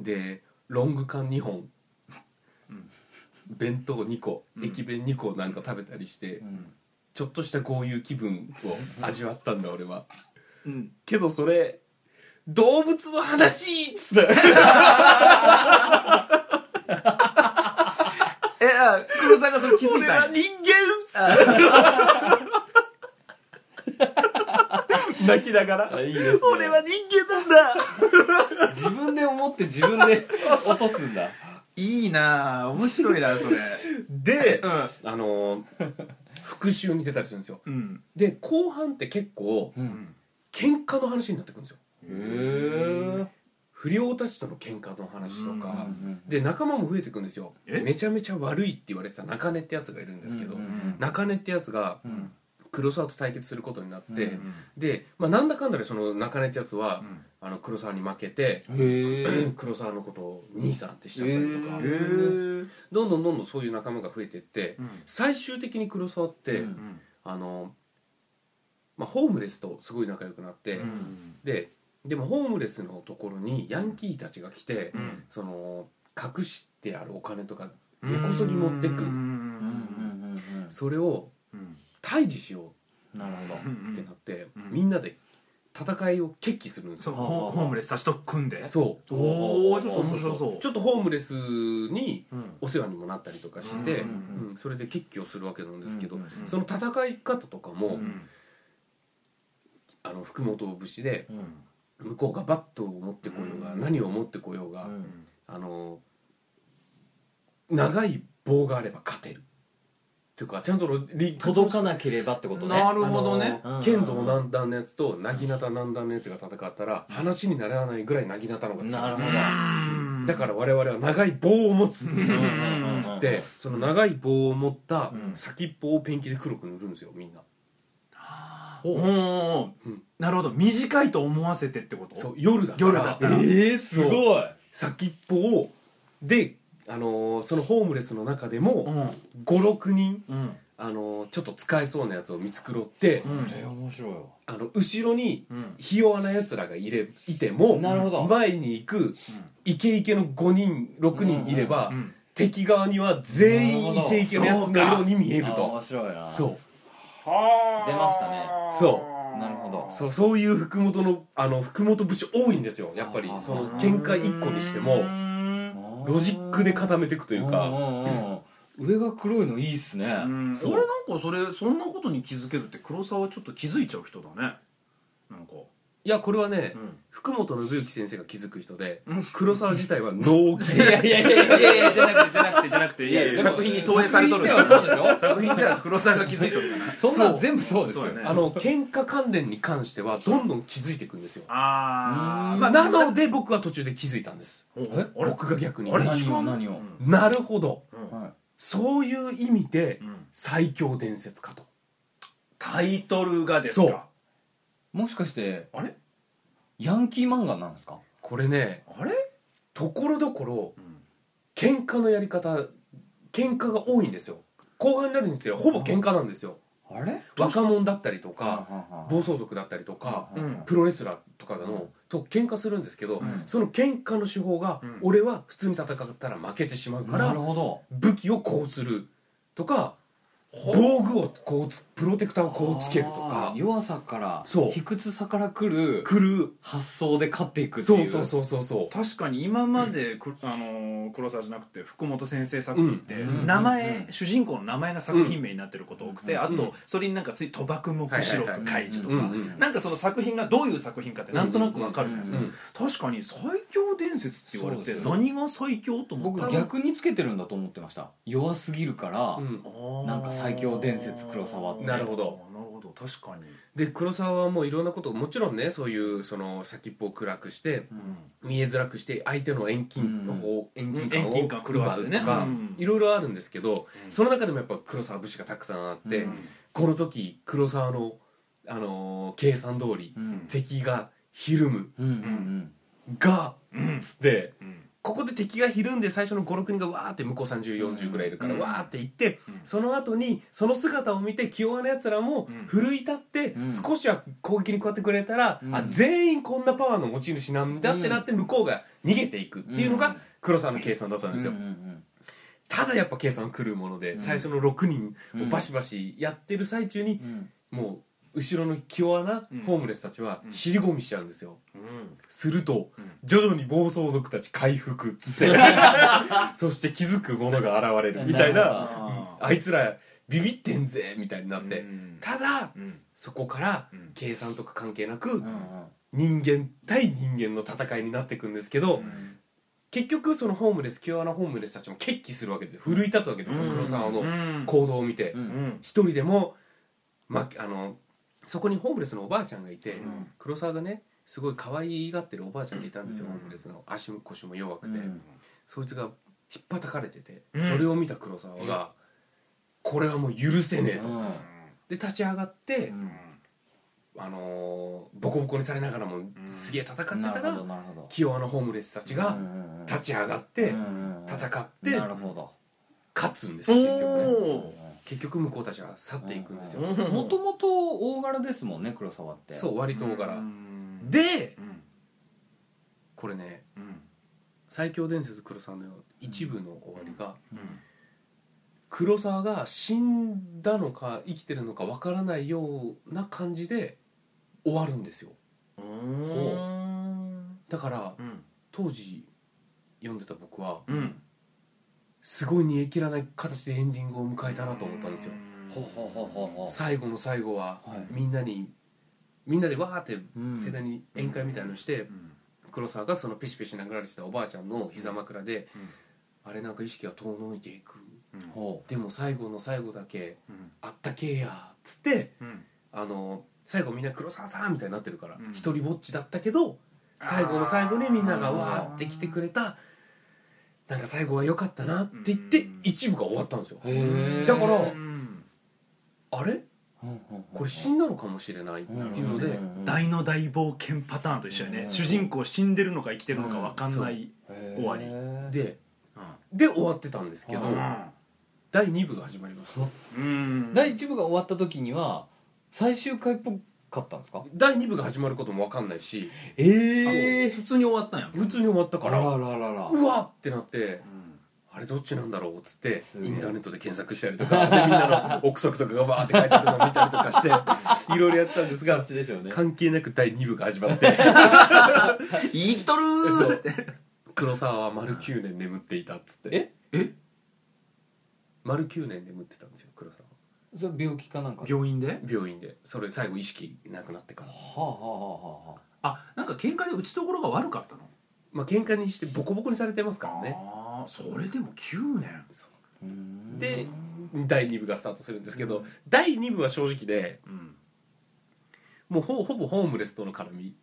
[0.00, 1.68] でロング缶2本、
[2.70, 2.90] うん。
[3.48, 4.64] 弁当2個、うん。
[4.64, 6.72] 駅弁2個なんか食べたりして、うん。
[7.14, 10.06] ちょっとした豪遊気分を味わったんだ俺は。
[10.64, 10.92] うん。
[11.04, 11.80] けどそれ
[12.48, 14.28] 動物の話っつって。
[18.58, 20.42] えあ黒沢がそれ気づい俺はたんや。
[20.42, 20.74] 人間
[25.26, 26.00] 泣きながら。
[26.00, 26.40] いいですね。
[26.52, 27.74] 俺は人間なんだ。
[28.74, 30.26] 自分で思って自分で
[30.68, 31.30] 落とすんだ。
[31.78, 33.56] いいなあ面白いなそれ。
[34.08, 35.92] でうあのー
[36.42, 37.60] 復讐に出たりするんですよ。
[37.66, 38.02] んうん。
[38.14, 39.86] で後半って結構ううん。
[39.86, 40.14] ん
[40.52, 41.76] 喧嘩の話になってくるんですよ。
[42.04, 43.26] へえ
[43.72, 47.52] 不良たちとの喧嘩の話とか、うんで仲間も増えていくんですよ。
[47.66, 47.82] え？
[47.82, 50.56] めちゃめちゃ悪いって言われてた中根ってやつがいるんですけど、
[50.98, 52.32] 中根ってやつがうん
[52.76, 57.24] 黒沢と対決することになって、うんで、まあ、なんだかんだでその中根ってやつは、うん。
[57.40, 58.64] あの黒沢に負けて、
[59.56, 61.78] 黒沢のことを兄さんってしちゃったりとか、
[62.92, 64.90] どんどんどんどんそういう仲間が増えていって、うん。
[65.06, 67.00] 最終的に黒沢って、うんうん。
[67.24, 67.74] あの、
[68.98, 71.72] まあ、ホームレスとすごい仲良くなって、うんで
[72.04, 75.24] でもホームレスのところにヤンキーたちが来て、うん。
[75.30, 75.86] その
[76.16, 77.70] 隠してあるお金とか
[78.02, 80.70] 根こそぎ持ってく、うんうんうんうん。
[80.70, 81.30] それを
[82.14, 82.72] うん退治しよ
[83.14, 83.16] う。
[83.16, 83.60] んなるほど。
[83.64, 84.72] うんうってなって、うん。
[84.72, 85.16] みんなで
[85.78, 88.66] 戦いを決起するんですそうよ、ホホームレスたちと組んで。
[88.66, 89.14] そう。
[89.14, 90.58] おおちょっと面白そう。
[90.58, 92.56] ちょっとホームレスにうん。
[92.60, 96.46] お世話にもなったりとかして、ううんんそれで決起をするわけなんですけど、うんうんうん。
[96.46, 98.22] その戦い方とかも、うん。
[100.02, 102.08] あの福本節でうん。
[102.10, 103.80] 向こうがバットを持ってこようが、うん。
[103.80, 105.26] 何を持ってこようが、うん。
[105.46, 105.98] あの
[107.70, 109.42] 長い棒があれば勝てる
[110.36, 112.78] っていうかちゃんとリ届かなければってことね。
[112.78, 113.62] なるほどね。
[113.82, 119.02] 剣道南段のやつとなぎなた南段のやつが戦ったら話にならないぐらいなぎなたの方が強い。
[119.02, 119.28] なるほど。
[119.28, 120.26] うん。
[120.26, 122.10] だから我々は長い棒を持つ。
[123.00, 125.34] つってその長い棒を持ったうん。
[125.34, 127.40] 先っぽをペンキで黒く塗るんですよみんな。
[128.84, 129.70] お
[130.18, 130.50] なるほど。
[130.50, 132.14] 短いと思わせてってこと？
[132.14, 132.86] そう夜だから。
[132.86, 134.44] 夜だったえすごい。
[134.70, 135.72] 先っぽを
[136.20, 136.56] で、
[136.88, 140.56] あのーそのホームレスの中でうもん56人、うん。
[140.78, 144.16] あのーちょっと使えそうなやつを見繕って、うれ面白いわ。
[144.46, 145.74] あの後ろにうん。
[145.78, 148.24] ひ弱なやつらがいれいてもなるほど。
[148.24, 149.16] 前に行く
[149.64, 155.64] イケイケの5人6人いれば、うん敵側には全員イケイケのやつのように見えると。
[155.64, 156.30] あ面白いな。
[156.30, 157.28] そう。
[157.30, 157.90] はあ。
[157.90, 158.46] 出ましたね。
[158.78, 159.02] そ
[159.40, 159.86] なるほど。
[159.90, 163.30] そうそういう福本のあの福本節多いんですよやっぱり。
[163.30, 163.40] あー。
[163.40, 165.02] その喧嘩1個にしても
[166.06, 167.68] ロジックで固めていくというか。
[167.68, 168.38] んんうん。
[168.78, 170.06] 上が黒いのいいっすね。
[170.06, 170.56] うん。
[170.64, 174.56] 俺なんかそれそんなことに気づけるって黒沢ちょっと気づいちゃう人だね。
[175.30, 175.52] なんか
[176.06, 176.96] いやこれはね、うん。
[177.10, 179.24] 福本信之先生が気づく人でうん。
[179.32, 183.06] 黒沢自体は脳を気づいやいやいやいやいやじゃなくてじゃなくてじゃなくて。
[183.10, 184.46] いやいや作品に投影されとる。
[184.46, 185.18] 作品ではそうでしょ？
[185.18, 188.22] 作品では黒沢が気づいとるかな そんなん全部そうですよね。
[188.24, 191.52] あの喧嘩関連に関してはどんどん気づいていくんですよ、うん。
[191.52, 194.68] あまあなので僕は途中で気づいたんです。
[195.16, 196.04] 僕が逆にあれ？
[196.04, 196.80] 何を何を？
[197.02, 197.10] うん。
[197.10, 197.82] なるほど。
[198.12, 198.20] うん。
[198.20, 198.32] はい。
[198.56, 200.26] そういう意味でうん。
[200.30, 201.64] 最強伝説かと。
[202.58, 203.90] タイトルがですそう。
[203.90, 204.06] か
[204.96, 205.94] もしかしてあれ？
[206.78, 207.98] ヤンキー漫画なんですか？
[208.22, 209.12] これねあれ？
[209.74, 210.96] ところどころうん。
[211.54, 212.56] 喧嘩のやり方
[213.30, 214.38] 喧嘩が多いんですよ。
[214.78, 216.56] 後半になるにつれほぼ喧嘩なんですよ。
[216.90, 217.20] あれ？
[217.38, 220.30] 若者だったりとはか暴走族だったりとか
[220.64, 223.42] プロレスラーとかのと喧嘩するんですけどうん。
[223.44, 224.98] その喧嘩の手法がうん。
[225.02, 227.36] 俺は普通に戦ったら負けてしまうかなら
[227.90, 229.08] 武器をこうする
[229.54, 229.94] とか
[230.64, 233.52] 防具をこうつプロテクターをこうつけるとか。
[233.54, 234.70] 弱さからそう。
[234.70, 238.10] 卑屈さから来る来る発想で勝っていくっていう。
[238.10, 238.88] そうそうそうそうそう。
[238.90, 243.46] 確かに今までく、あのー黒沢じゃなくて福本先生作品ってうん。
[243.46, 244.12] 名前、うん。
[244.12, 246.40] 主人公の名前が作品名になってること多くて、うん。
[246.40, 246.70] あと、うん。
[246.86, 253.40] それになんかつい賭博目視録開示とか、うんうんなんかその作品がどういう作品かってなんとなくわかるじゃないですか、うん確かに最
[253.70, 258.10] 強伝説って言われて何が最強と思った僕逆につけてるんだと思ってました。
[258.24, 260.06] 弱すぎるから、うん。
[260.06, 261.84] なんか最強伝説黒沢って。
[261.84, 262.46] なるほど。
[262.52, 262.90] なるほど。
[262.90, 263.42] 確かに、
[263.74, 267.88] で黒沢はもういろんなこともちろんねそういうその先っぽを暗くして
[268.42, 272.74] 見えづらくして相手の遠近の方、遠近感を遠近感狂わせとかうん。
[272.78, 274.12] いろいろあるんですけど、うん。
[274.12, 276.34] その中でもやっぱ黒沢節がたくさんあって、うん。
[276.72, 278.16] この時黒沢の、
[278.68, 280.46] あのー計算通り、うん。
[280.48, 281.90] 敵がひるむ。
[281.98, 283.16] うんうん。
[283.18, 284.00] が、うん。
[284.00, 288.60] つってうんここで敵がひるんで最初の56人がわーって向こう3040ぐらいいるから、うん。
[288.60, 289.60] わーって行って、うん。
[289.62, 292.66] その後にその姿を見て気弱なやつらもうん。
[292.66, 293.70] 奮い立って、うん。
[293.70, 295.72] 少しは攻撃に加わってくれたら、うん。
[295.72, 300.16] あ全員こんなパワーの持ち主なんだってなって向こうが逃げていくっていうのがうん。
[300.40, 301.52] 黒沢の計算だったんですよ、
[302.68, 304.18] ただやっぱ計算狂うもので、うん。
[304.18, 307.50] 最初の6人をバシバシやってる最中にうん。
[307.70, 309.60] もう後ろの気弱なうん。
[309.62, 310.52] ホームレスたちはうん。
[310.52, 311.58] 尻込みしちゃうんですよ。
[311.74, 311.80] うん。
[312.26, 313.10] するとうん。
[313.24, 315.48] 徐々に暴走族たち回復っつって。
[316.54, 318.60] そして気づくものが現れるみたいな。
[318.62, 319.96] るなああいつら
[320.28, 322.18] ビビってんぜみたいになって、うん。
[322.20, 323.00] ただうん。
[323.14, 324.12] そこからうん。
[324.14, 329.38] 計算とか関係なくうん人間対人間の戦いになっていくんですけど、うん。
[329.90, 332.80] 結局そのホームレス気弱なホームレスたちも決起するわけですよ。
[332.82, 333.70] 奮い立つわけですよ、うん。
[333.70, 334.64] 黒沢のうん。
[334.66, 335.32] 行動を見て。
[335.32, 335.40] うん。
[335.40, 335.78] うん。
[335.80, 336.54] 一人でも、
[337.28, 337.96] ま、あの
[338.46, 340.30] そこにホームレスのおばあちゃんがいて、ん。
[340.38, 343.32] 黒沢がねすごい可愛がってるおばあちゃんがいたんですよ、うん。
[343.32, 343.82] ホームレスの。
[343.86, 345.20] 足も腰も弱くて、うん。
[345.66, 346.08] そいつが引
[346.62, 347.60] っ叩かれてて、うん。
[347.60, 348.92] それを見た黒沢が、
[349.82, 351.24] これはもう許せねえと、うん。
[351.88, 353.10] で立ち上がって、うん。
[354.18, 358.06] あのーボコボコにされながらもすげえ戦ってたら、ほどなるほど。
[358.08, 359.36] 気弱なホームレスたちが
[359.86, 360.74] 立ち上がって
[361.26, 361.90] 戦って
[363.14, 364.24] 勝つんですよ結局ね。
[364.82, 369.54] お結局向こうたちは去っていくんですよ、うんもともと大柄ですもんね黒沢って。
[369.54, 371.08] そう割と大柄、うん。
[371.08, 371.80] でうん。
[373.14, 374.02] これねうん。
[374.68, 375.84] 最強伝説黒沢の
[376.20, 377.58] 一部の終わりがうん。
[378.90, 383.98] 黒沢が死んだのか生きてるのかわからないような感じで
[384.64, 385.30] 終わるんですよ。
[385.78, 387.58] うん。
[387.68, 388.42] だからうん。
[388.72, 389.24] 当時
[390.00, 391.22] 読んでた僕はうん
[392.28, 395.32] すごい煮え切らない形でエンディングを迎えたなと思ったんですよ。
[395.72, 398.06] ほうほうほうほうほう最後の最後ははい。
[398.10, 398.68] みんなに
[399.46, 400.56] みんなでわーってうん。
[400.56, 402.32] 盛大に宴会みたいのしてうん。
[402.72, 405.88] 黒沢がそのペシペシ殴られてたおばあちゃんの膝枕でうん。
[406.44, 408.00] あれなんか意識が遠のいていく。
[408.34, 408.40] うん。
[408.50, 410.72] ほでも最後の最後だけうん。
[410.80, 412.64] あったけえやっつってうん。
[412.90, 415.52] あの最後みんな黒沢さんみたいになってるからうん。
[415.52, 416.76] 一人ぼっちだったけど
[417.20, 419.76] 最後の最後にみんながわーって来てくれた
[420.88, 422.80] なんか最後は良かったなって言ってうん。
[422.82, 423.80] 一部が終わったんですよ。
[424.46, 425.44] だからうん
[426.30, 426.60] あれ
[427.54, 431.78] これ死んだのかもしれないっていうので大の大冒険パターンと一緒やね。
[431.82, 431.90] うん。
[431.90, 434.30] 主人公死んでるのか生きてるのか分かんない
[434.76, 435.04] 終わり。
[435.50, 435.78] で
[436.52, 437.96] で終わってたんですけどうん。
[438.72, 439.86] 第2部が始まりました。
[440.18, 440.74] うん。
[440.74, 442.26] 第1部が終わった時には
[442.70, 443.52] 最終回っぽ
[443.90, 444.44] かったんですか？
[444.54, 446.30] 第2部が始まることも分かんないし。
[446.56, 448.30] ええ普通に終わったんや。
[448.34, 449.18] 普通に終わったから。
[449.18, 449.88] あらららら。
[449.90, 451.26] うわってなってうん。
[451.72, 457.48] あれどっちなんだろうっつってインターネットで検索したりとかでみんなの憶測とかがバーって書いてあるのを見たりとかして
[458.14, 459.50] いろいろやったんですがちでしょうね。
[459.50, 461.06] 関係なく第2部が始まって。
[462.50, 463.94] 生きとるそーう。
[464.34, 466.48] 黒沢は丸9年眠っていたっつって。
[466.52, 466.72] え？
[466.92, 467.14] え
[468.64, 470.22] 丸9年眠ってたんですよ黒沢
[470.76, 471.62] それ病気かなんか？
[471.62, 472.20] は病院で？
[472.28, 472.76] 病院で。
[472.84, 474.50] それ最後意識なくなってから。
[474.50, 478.02] あはあはあはあなんか喧嘩で打ちどころが悪かったの？
[478.52, 480.56] まあ喧嘩にしてボコボコにされてますからね。
[480.58, 482.44] ああそれでも9年。
[483.02, 483.58] うーん。
[483.58, 483.86] で
[484.46, 487.74] 第2部がスタートするんですけど第2部は正直でうん。
[489.08, 490.74] もうほほぼホームレスとの絡み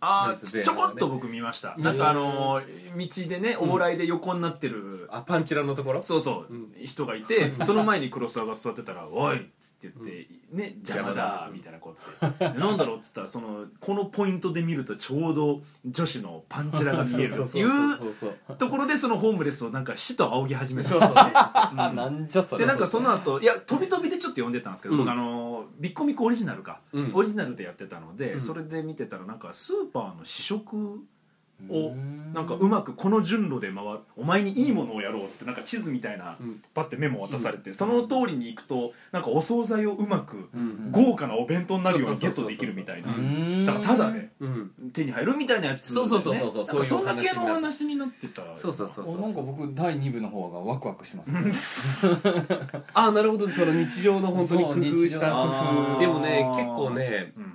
[0.00, 1.74] あちょこっと僕見ました。
[1.76, 1.84] うん。
[1.84, 5.08] なんかあのー道でね往来で横になってる。
[5.10, 6.02] あパンチラのところ？
[6.02, 6.72] そうそう、うん。
[6.84, 12.48] 人がいて その前に黒沢が座ってたら「おい!」っつって言って「ね邪魔だ」みたいなことで。
[12.52, 17.68] で なんだろうっつったらそのこのポイントで見るとちょうど女子のパンチラが見えるっていう
[18.56, 20.88] ところでそのホームレスをなんか死と仰ぎ始めた。
[20.88, 22.66] そうそうあ なんじゃそれで。
[22.66, 25.00] なんかその後いや飛び飛びでちょっと読んでたんですけど、うん。
[25.00, 27.10] 僕あのビッコミコオリジナルか、うん。
[27.14, 28.42] オリジナルでやってたので、うん。
[28.42, 31.04] それで見てたらなんかスーパーの試食
[31.68, 32.32] をうん。
[32.32, 36.62] なんかうまくこの順路で回るお前にいいものをやろうっつってなんか地図みたいな、うん。
[36.74, 43.64] パッてメモ渡されて、その通りに行くとなんかお惣菜をうまくうん豪華なお弁当になるようにゲそうそうそうそうットできるみたいなうん。
[43.64, 44.70] だからただでうん。
[44.92, 48.42] 手に入るみたいなやつそうそうそうそうそうそんなそういう系のお話になってた。
[48.56, 52.30] そうそうそうそうおなんか僕第2部の方がワクワクしますね。
[52.94, 53.48] あなるほど。
[53.50, 55.98] その日常の本当に工夫した工夫。
[55.98, 57.49] でもね結構ねうん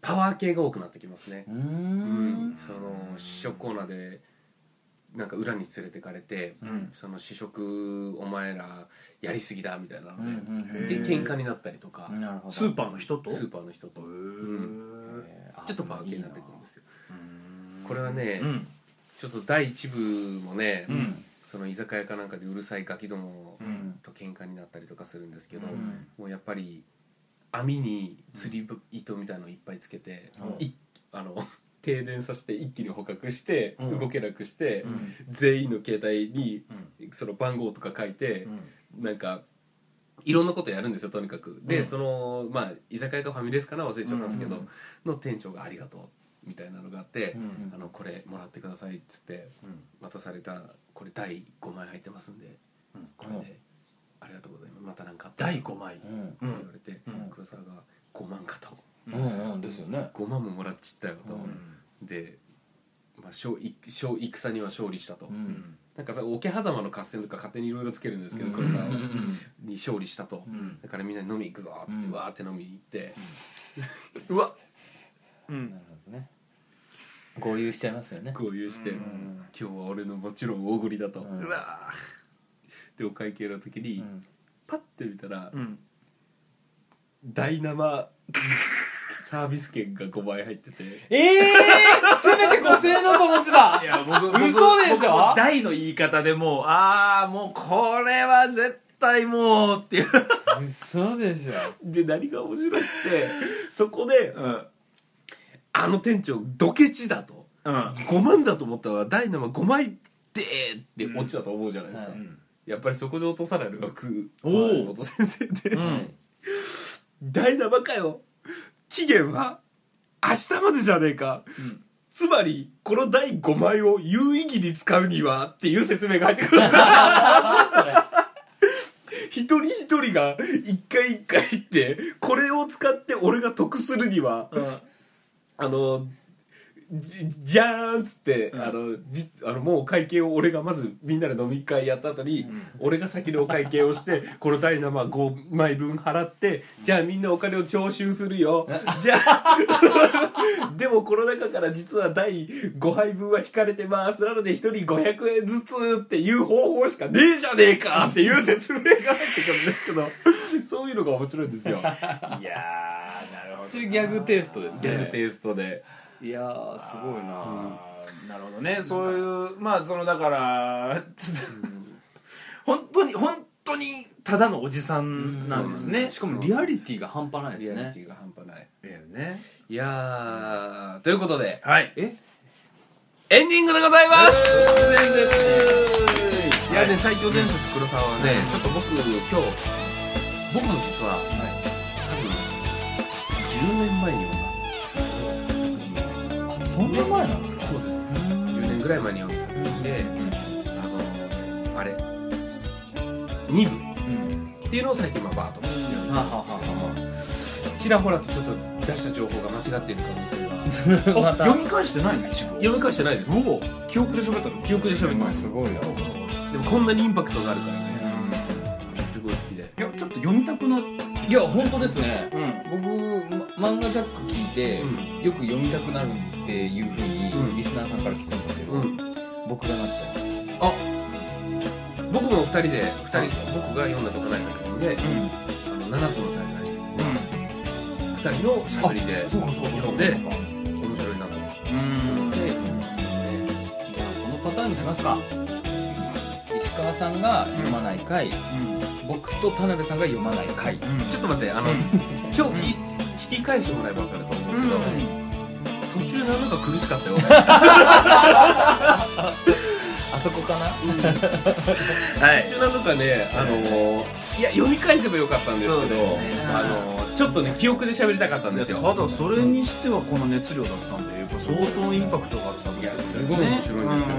[0.00, 1.44] パワー系が多くなってきますね。
[1.48, 2.50] うん。
[2.52, 2.56] ん。
[2.56, 4.20] その試食コーナーで
[5.14, 6.90] なんか裏に連れてかれてうん。
[6.92, 8.86] その試食お前ら
[9.20, 12.10] やりすぎだみたいなのうんうんで喧嘩になったりとか。
[12.50, 13.30] スーパーの人と？
[13.30, 14.00] スーパーの人と。
[14.02, 15.24] へうん。
[15.66, 16.82] ちょっとパワー系になってくるんですよ。
[17.10, 17.12] う
[17.84, 18.68] んこれはねうん。
[19.16, 21.24] ちょっと第一部もねうん。
[21.42, 23.98] その居酒屋かなんかでうるさいガキどもうん。
[24.02, 26.06] と喧嘩になったりとかするんですけどうん。
[26.18, 26.84] もうやっぱり
[27.52, 30.64] 網に釣り糸みたいのをいっぱいつけて、うん。
[30.64, 30.74] い
[31.12, 31.36] あの
[31.80, 33.98] 停電させて一気に捕獲して、うん。
[33.98, 35.14] 動けなくして、うん。
[35.30, 36.64] 全員の携帯に
[37.00, 37.10] うん。
[37.12, 39.04] その番号とか書いてう、ん。
[39.04, 39.44] なんか
[40.24, 41.62] いろんなことやるんですよとにかく。
[41.64, 41.84] で、うん。
[41.84, 44.68] そのまあ居酒屋かファミレスかな忘れちゃったんですけど、うん。
[45.06, 46.08] の店長が「ありがとう」
[46.48, 47.72] みたいなのがあって、うん。
[47.74, 49.82] あのこれもらってくださいっつってうん。
[50.00, 52.58] 渡されたこれ第5枚入ってますんで
[52.94, 53.08] うん。
[53.16, 53.60] これで、
[54.20, 54.82] ありがとうございます。
[54.82, 55.52] また何かあったら。
[55.52, 56.24] 第5枚うん。
[56.24, 57.30] って言われて、うん。
[57.30, 57.82] 黒沢が
[58.14, 58.76] 5万かと。
[59.06, 60.10] うんうんですよね。
[60.12, 62.06] 5万ももらっちったよと、うん。
[62.06, 62.36] で、
[63.16, 65.36] まあ、勝い勝戦には勝利したと、ううん。
[65.36, 68.54] んなんかさ桶狭間の合戦とか勝手にいろいろつけるんですけど、うん。
[68.54, 68.84] 黒沢
[69.64, 70.78] に勝利したと、うん。
[70.82, 72.12] だからみんな飲み行くぞっつって、うん。
[72.12, 73.14] わーって飲みに行って、
[74.28, 74.52] う わ
[75.48, 75.70] うん。
[75.70, 76.28] なるほどね。
[77.40, 78.32] 合流しちゃいますよね。
[78.32, 79.44] 合流して、うん。
[79.58, 81.44] 今日は俺のもちろん大栗だと、うん。
[81.44, 81.90] うわ
[82.98, 84.24] でお会計の時に、うん。
[84.66, 85.78] パッて見たら、うん。
[87.24, 88.10] 大生
[89.12, 90.84] サービス券が5枚入ってて。
[91.10, 93.80] ええー、せめて5000円だと思ってた。
[93.82, 95.34] いや僕僕嘘でしょ？
[95.36, 100.06] 大の言い方でもうああもうこれは絶対もうっていう。
[100.68, 101.52] 嘘でしょ？
[101.82, 103.28] で何が面白いって
[103.70, 104.66] そこでうん。
[105.72, 107.46] あの店長ドケチだと。
[107.64, 107.74] うん。
[107.94, 109.96] 5万だと思ったら大生5枚
[110.32, 112.38] でーって落ちたと思うじゃないですか、うんうん
[112.68, 114.86] やっぱりそこで落とさないのがくおー。
[114.86, 116.14] 元先生で、うん。
[117.22, 118.20] 大生かよ。
[118.88, 119.60] 期限は
[120.22, 121.42] 明日までじゃねえか。
[121.58, 121.82] うん。
[122.10, 126.62] つまりこの第5枚を有意義に使うにはっていう説明が入ってくる。
[129.30, 134.50] 一人一人が一回一回ってこれを使って俺が得するには
[135.56, 136.06] あの
[136.90, 138.62] じじゃーんっつって、うん。
[138.62, 142.66] あのじあのもう会計を俺がまずみんなで飲み会やった後に、ん。
[142.78, 148.66] 俺が先にお会計をして この大生5枚分払ってじゃあみんなお金を徴収するよ。
[149.00, 149.58] じゃあ
[150.76, 154.22] でもこの中から実は第5杯分は引かれてます。
[154.22, 160.10] なので1人500円ずつっていう方法しかねえじゃねえかっていう説明が入ってくるんですけど
[160.66, 161.78] そういうのが面白いんですよ。
[161.80, 164.80] いやーなるほどギャグテイストですね。
[164.82, 165.84] ギャグテイストで。
[166.20, 167.78] いやーすごいな
[168.28, 168.82] なるほどね。
[168.82, 171.02] そういうまあそのだから
[172.66, 173.84] 本当に本当に
[174.24, 176.10] ただのおじさんなんですね。
[176.10, 177.74] しかもリアリティが半端ないですね。
[177.74, 178.68] リアリティが半端ない。
[178.84, 179.40] いやね。
[179.68, 181.92] いやーということではい。
[181.96, 182.16] え？
[183.30, 184.32] エンディングでございます。
[186.70, 189.10] いやね最強伝説黒沢はね、ちょっと僕今日
[190.54, 191.18] 僕も実は、
[192.08, 192.30] 多分
[193.44, 194.37] 10年前に
[196.78, 197.62] そんな前なんですか？
[197.66, 197.90] そうです。
[197.90, 200.04] 10年ぐらい前に読んだ作品で、
[200.78, 201.92] あのあれ
[203.48, 205.60] 2部うんっていうのを最近まあバーッと
[206.12, 208.54] ははははちらほらとちょっと
[208.86, 212.28] 出した情報が間違っている可能性が 読み返してないの？
[212.28, 213.30] 一部読み返してないです。
[213.88, 215.42] 記憶で喋ったの記憶で喋ってます。
[215.42, 215.80] すごいよ
[216.52, 217.78] でもこんなにインパクトがあるからね。
[219.12, 219.72] すごい好きで。
[219.76, 220.86] いやちょっと読みたくなって
[221.28, 222.30] いや本当ですね。
[222.32, 222.62] うん。
[222.70, 224.78] 僕ま漫画ジャック聞いて、
[225.26, 226.08] よく読みたくなる
[226.48, 228.96] っていうふうにリスナーさんから聞くんだけど、うん、
[229.50, 230.16] 僕がなっちゃう。
[230.16, 230.72] んあ
[232.10, 236.64] 僕も2人で2人僕が読んだとかない作品で、うん、あの7つの大会
[236.96, 243.08] が、うん、2人のしゃべりで読んで面白いなと思って読みましたね。
[243.94, 245.18] じゃあこのパターンにしますか。
[246.56, 248.30] 石川さんが読まない回、
[249.06, 251.68] 僕と田辺さんが読まない回、ちょっと待ってあの
[252.34, 252.74] 今日
[253.18, 254.68] 聞き返してもらえば分かると思うけ
[255.14, 255.27] ど、
[256.08, 257.16] 中なんか苦しかったよ。
[260.10, 260.66] あそこかな？
[260.66, 260.74] は
[262.38, 262.44] い。
[262.44, 264.06] 途中なんかねあの
[264.38, 264.42] い。
[264.42, 266.46] や読み返せばよかったんですけど、ね。
[266.48, 268.78] あのちょっとね記憶で喋りたかったんですよ。
[268.78, 273.48] ただそれにしてはこの熱量だったんでやっぱ相当インパクトがある作品ですよね。
[273.48, 274.16] いやすごい面白いんですよ。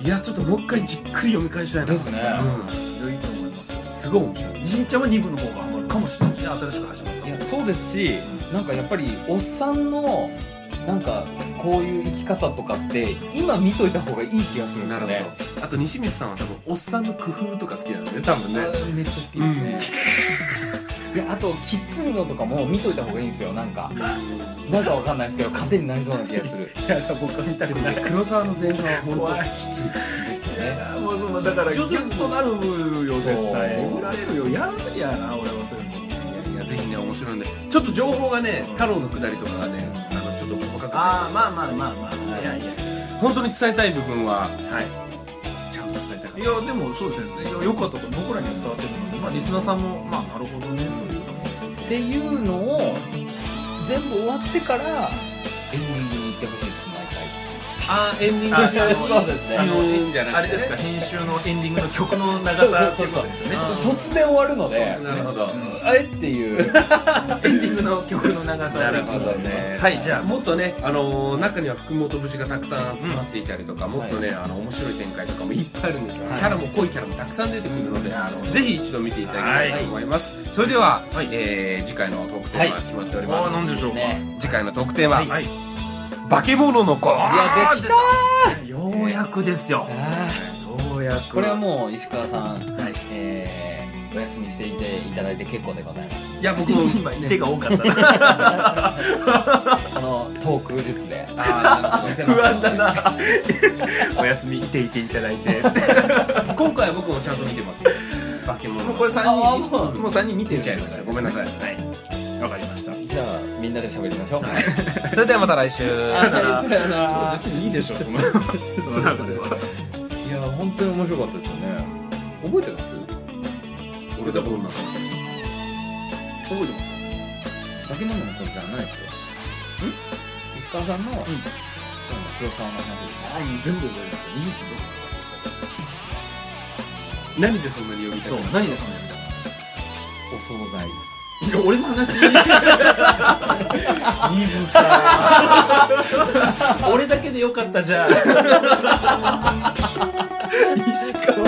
[0.00, 1.92] いやちょっともう一回じっくり読み返したいな。
[1.92, 2.18] ですね。
[2.18, 2.22] うん。
[2.22, 3.78] いやいいと思いますよ。
[3.92, 4.64] すごい面白い。
[4.64, 8.18] じんちゃんは2部の方がハマるかもしれないしね新しく始まったいやそうですし
[8.52, 10.28] なんかやっぱりおっさんの
[10.86, 11.26] なんか
[11.58, 15.24] こういう生き方とかって今見といた方がいい気がするんですなるよね
[15.54, 15.64] ほど。
[15.64, 18.60] あと西光さんは多分おっさんの工夫とか好きなんだよね多分ね。
[18.60, 19.78] あめっちゃ好きですね、
[21.14, 23.52] いやあときついのとかも見といた方がいいんですよ。
[23.52, 23.90] なんか。
[24.70, 26.70] なんかわかんないですけど糧になりそうな気がする。
[26.76, 27.94] いや僕は見たくない。
[27.96, 29.94] 黒沢の前半は本当きついで
[30.54, 33.76] すよねもうそのだからギュッとなるよ絶対。
[33.76, 34.48] そう売られるよ。
[34.48, 36.54] やるやな俺はそういうの。
[36.54, 37.46] いやぜひね面白いんで。
[37.70, 40.06] ちょっと情報がね太郎のくだりとかがね
[40.92, 42.16] あのちょっと細かくああまあまあまあ。
[42.16, 42.72] まあいやいや。
[43.20, 44.48] 本当に伝えたい部分はは
[44.82, 45.72] い。
[45.72, 47.42] ちゃんと伝えたかっいやでもそうですね。
[47.42, 51.32] いやよかったと僕らには伝わってるので、まあ、リスナーさんもまあなるほどねというか
[51.84, 52.94] っていうのを
[53.88, 55.08] 全部終わってから
[55.72, 56.70] エンディングに行ってほしい
[57.88, 59.58] あーエンディングそうですね。
[59.58, 63.56] あのあれですか編集のエンディングの曲の長さっていうことですよね。
[63.56, 64.98] あ突然終わるので。
[65.02, 65.48] なるほど
[65.84, 66.60] あれっていう。
[66.60, 68.78] エンディングの曲の長さ。
[68.80, 69.78] なるほどね。
[69.80, 70.74] はいじゃあもっとね。
[70.82, 76.38] あのー中には福本節がたくさん詰まっていたりとか、もっとね、あの面白い展開とかもいっぱいあるんですよ、はい。
[76.38, 78.10] キャラも濃いキャラもたくさん出てくるので、
[78.52, 81.28] ぜひ一度見ていただきたいと思います、それでは、はい。
[81.30, 83.96] えー次回のトークテーマが決まっております、あ何でしょうか。
[83.96, 85.65] ね次回のトークテーマ、はいい
[86.28, 87.08] 化け物の子。
[87.10, 88.66] いやできた。
[88.66, 89.86] ようやくですよ。
[89.88, 90.32] あ
[90.90, 91.16] ようやく。
[91.18, 92.94] ーこれはもう石川さん、はい。
[93.10, 93.66] えー
[94.16, 96.40] お休みしていていただいて結構でございます。
[96.40, 98.94] いや僕も今手が多かったな。
[99.94, 101.28] このトーク術で。
[102.24, 103.14] 不安だな。
[104.18, 105.60] お休みいていていただいて。
[106.56, 107.82] 今回は僕もちゃんと見てます
[108.46, 111.02] 化け物これ3人あもうもう三人見てちゃいました。
[111.04, 111.42] ごめんなさい。
[111.42, 111.52] はい。
[112.42, 112.92] わかりました。
[112.92, 114.44] じゃあみんなで喋りましょう。
[115.10, 115.82] それではまた来週。
[116.12, 116.62] さよなら。
[117.40, 118.20] そう別にいいでしょその。
[118.20, 118.38] その
[119.02, 119.48] 中では。
[119.48, 121.82] いや本当に面白かったですよね。
[122.46, 122.94] 覚えてます？
[124.22, 124.86] 俺だどんな話
[126.46, 127.90] 覚えてます？
[127.90, 129.10] 化け物の子じゃないですよ。
[130.58, 131.26] 石川さんの、その
[132.38, 134.30] 黒沢の話ですあ全部覚えてます。
[134.30, 134.86] よニュースどこ
[137.36, 138.94] 何でそんなに読みたいそうの何でそんな
[140.30, 140.86] お惣菜
[141.42, 142.18] 俺の話。
[146.90, 148.10] 俺だけでよかったじゃん。
[148.10, 148.16] 石
[151.12, 151.44] 川の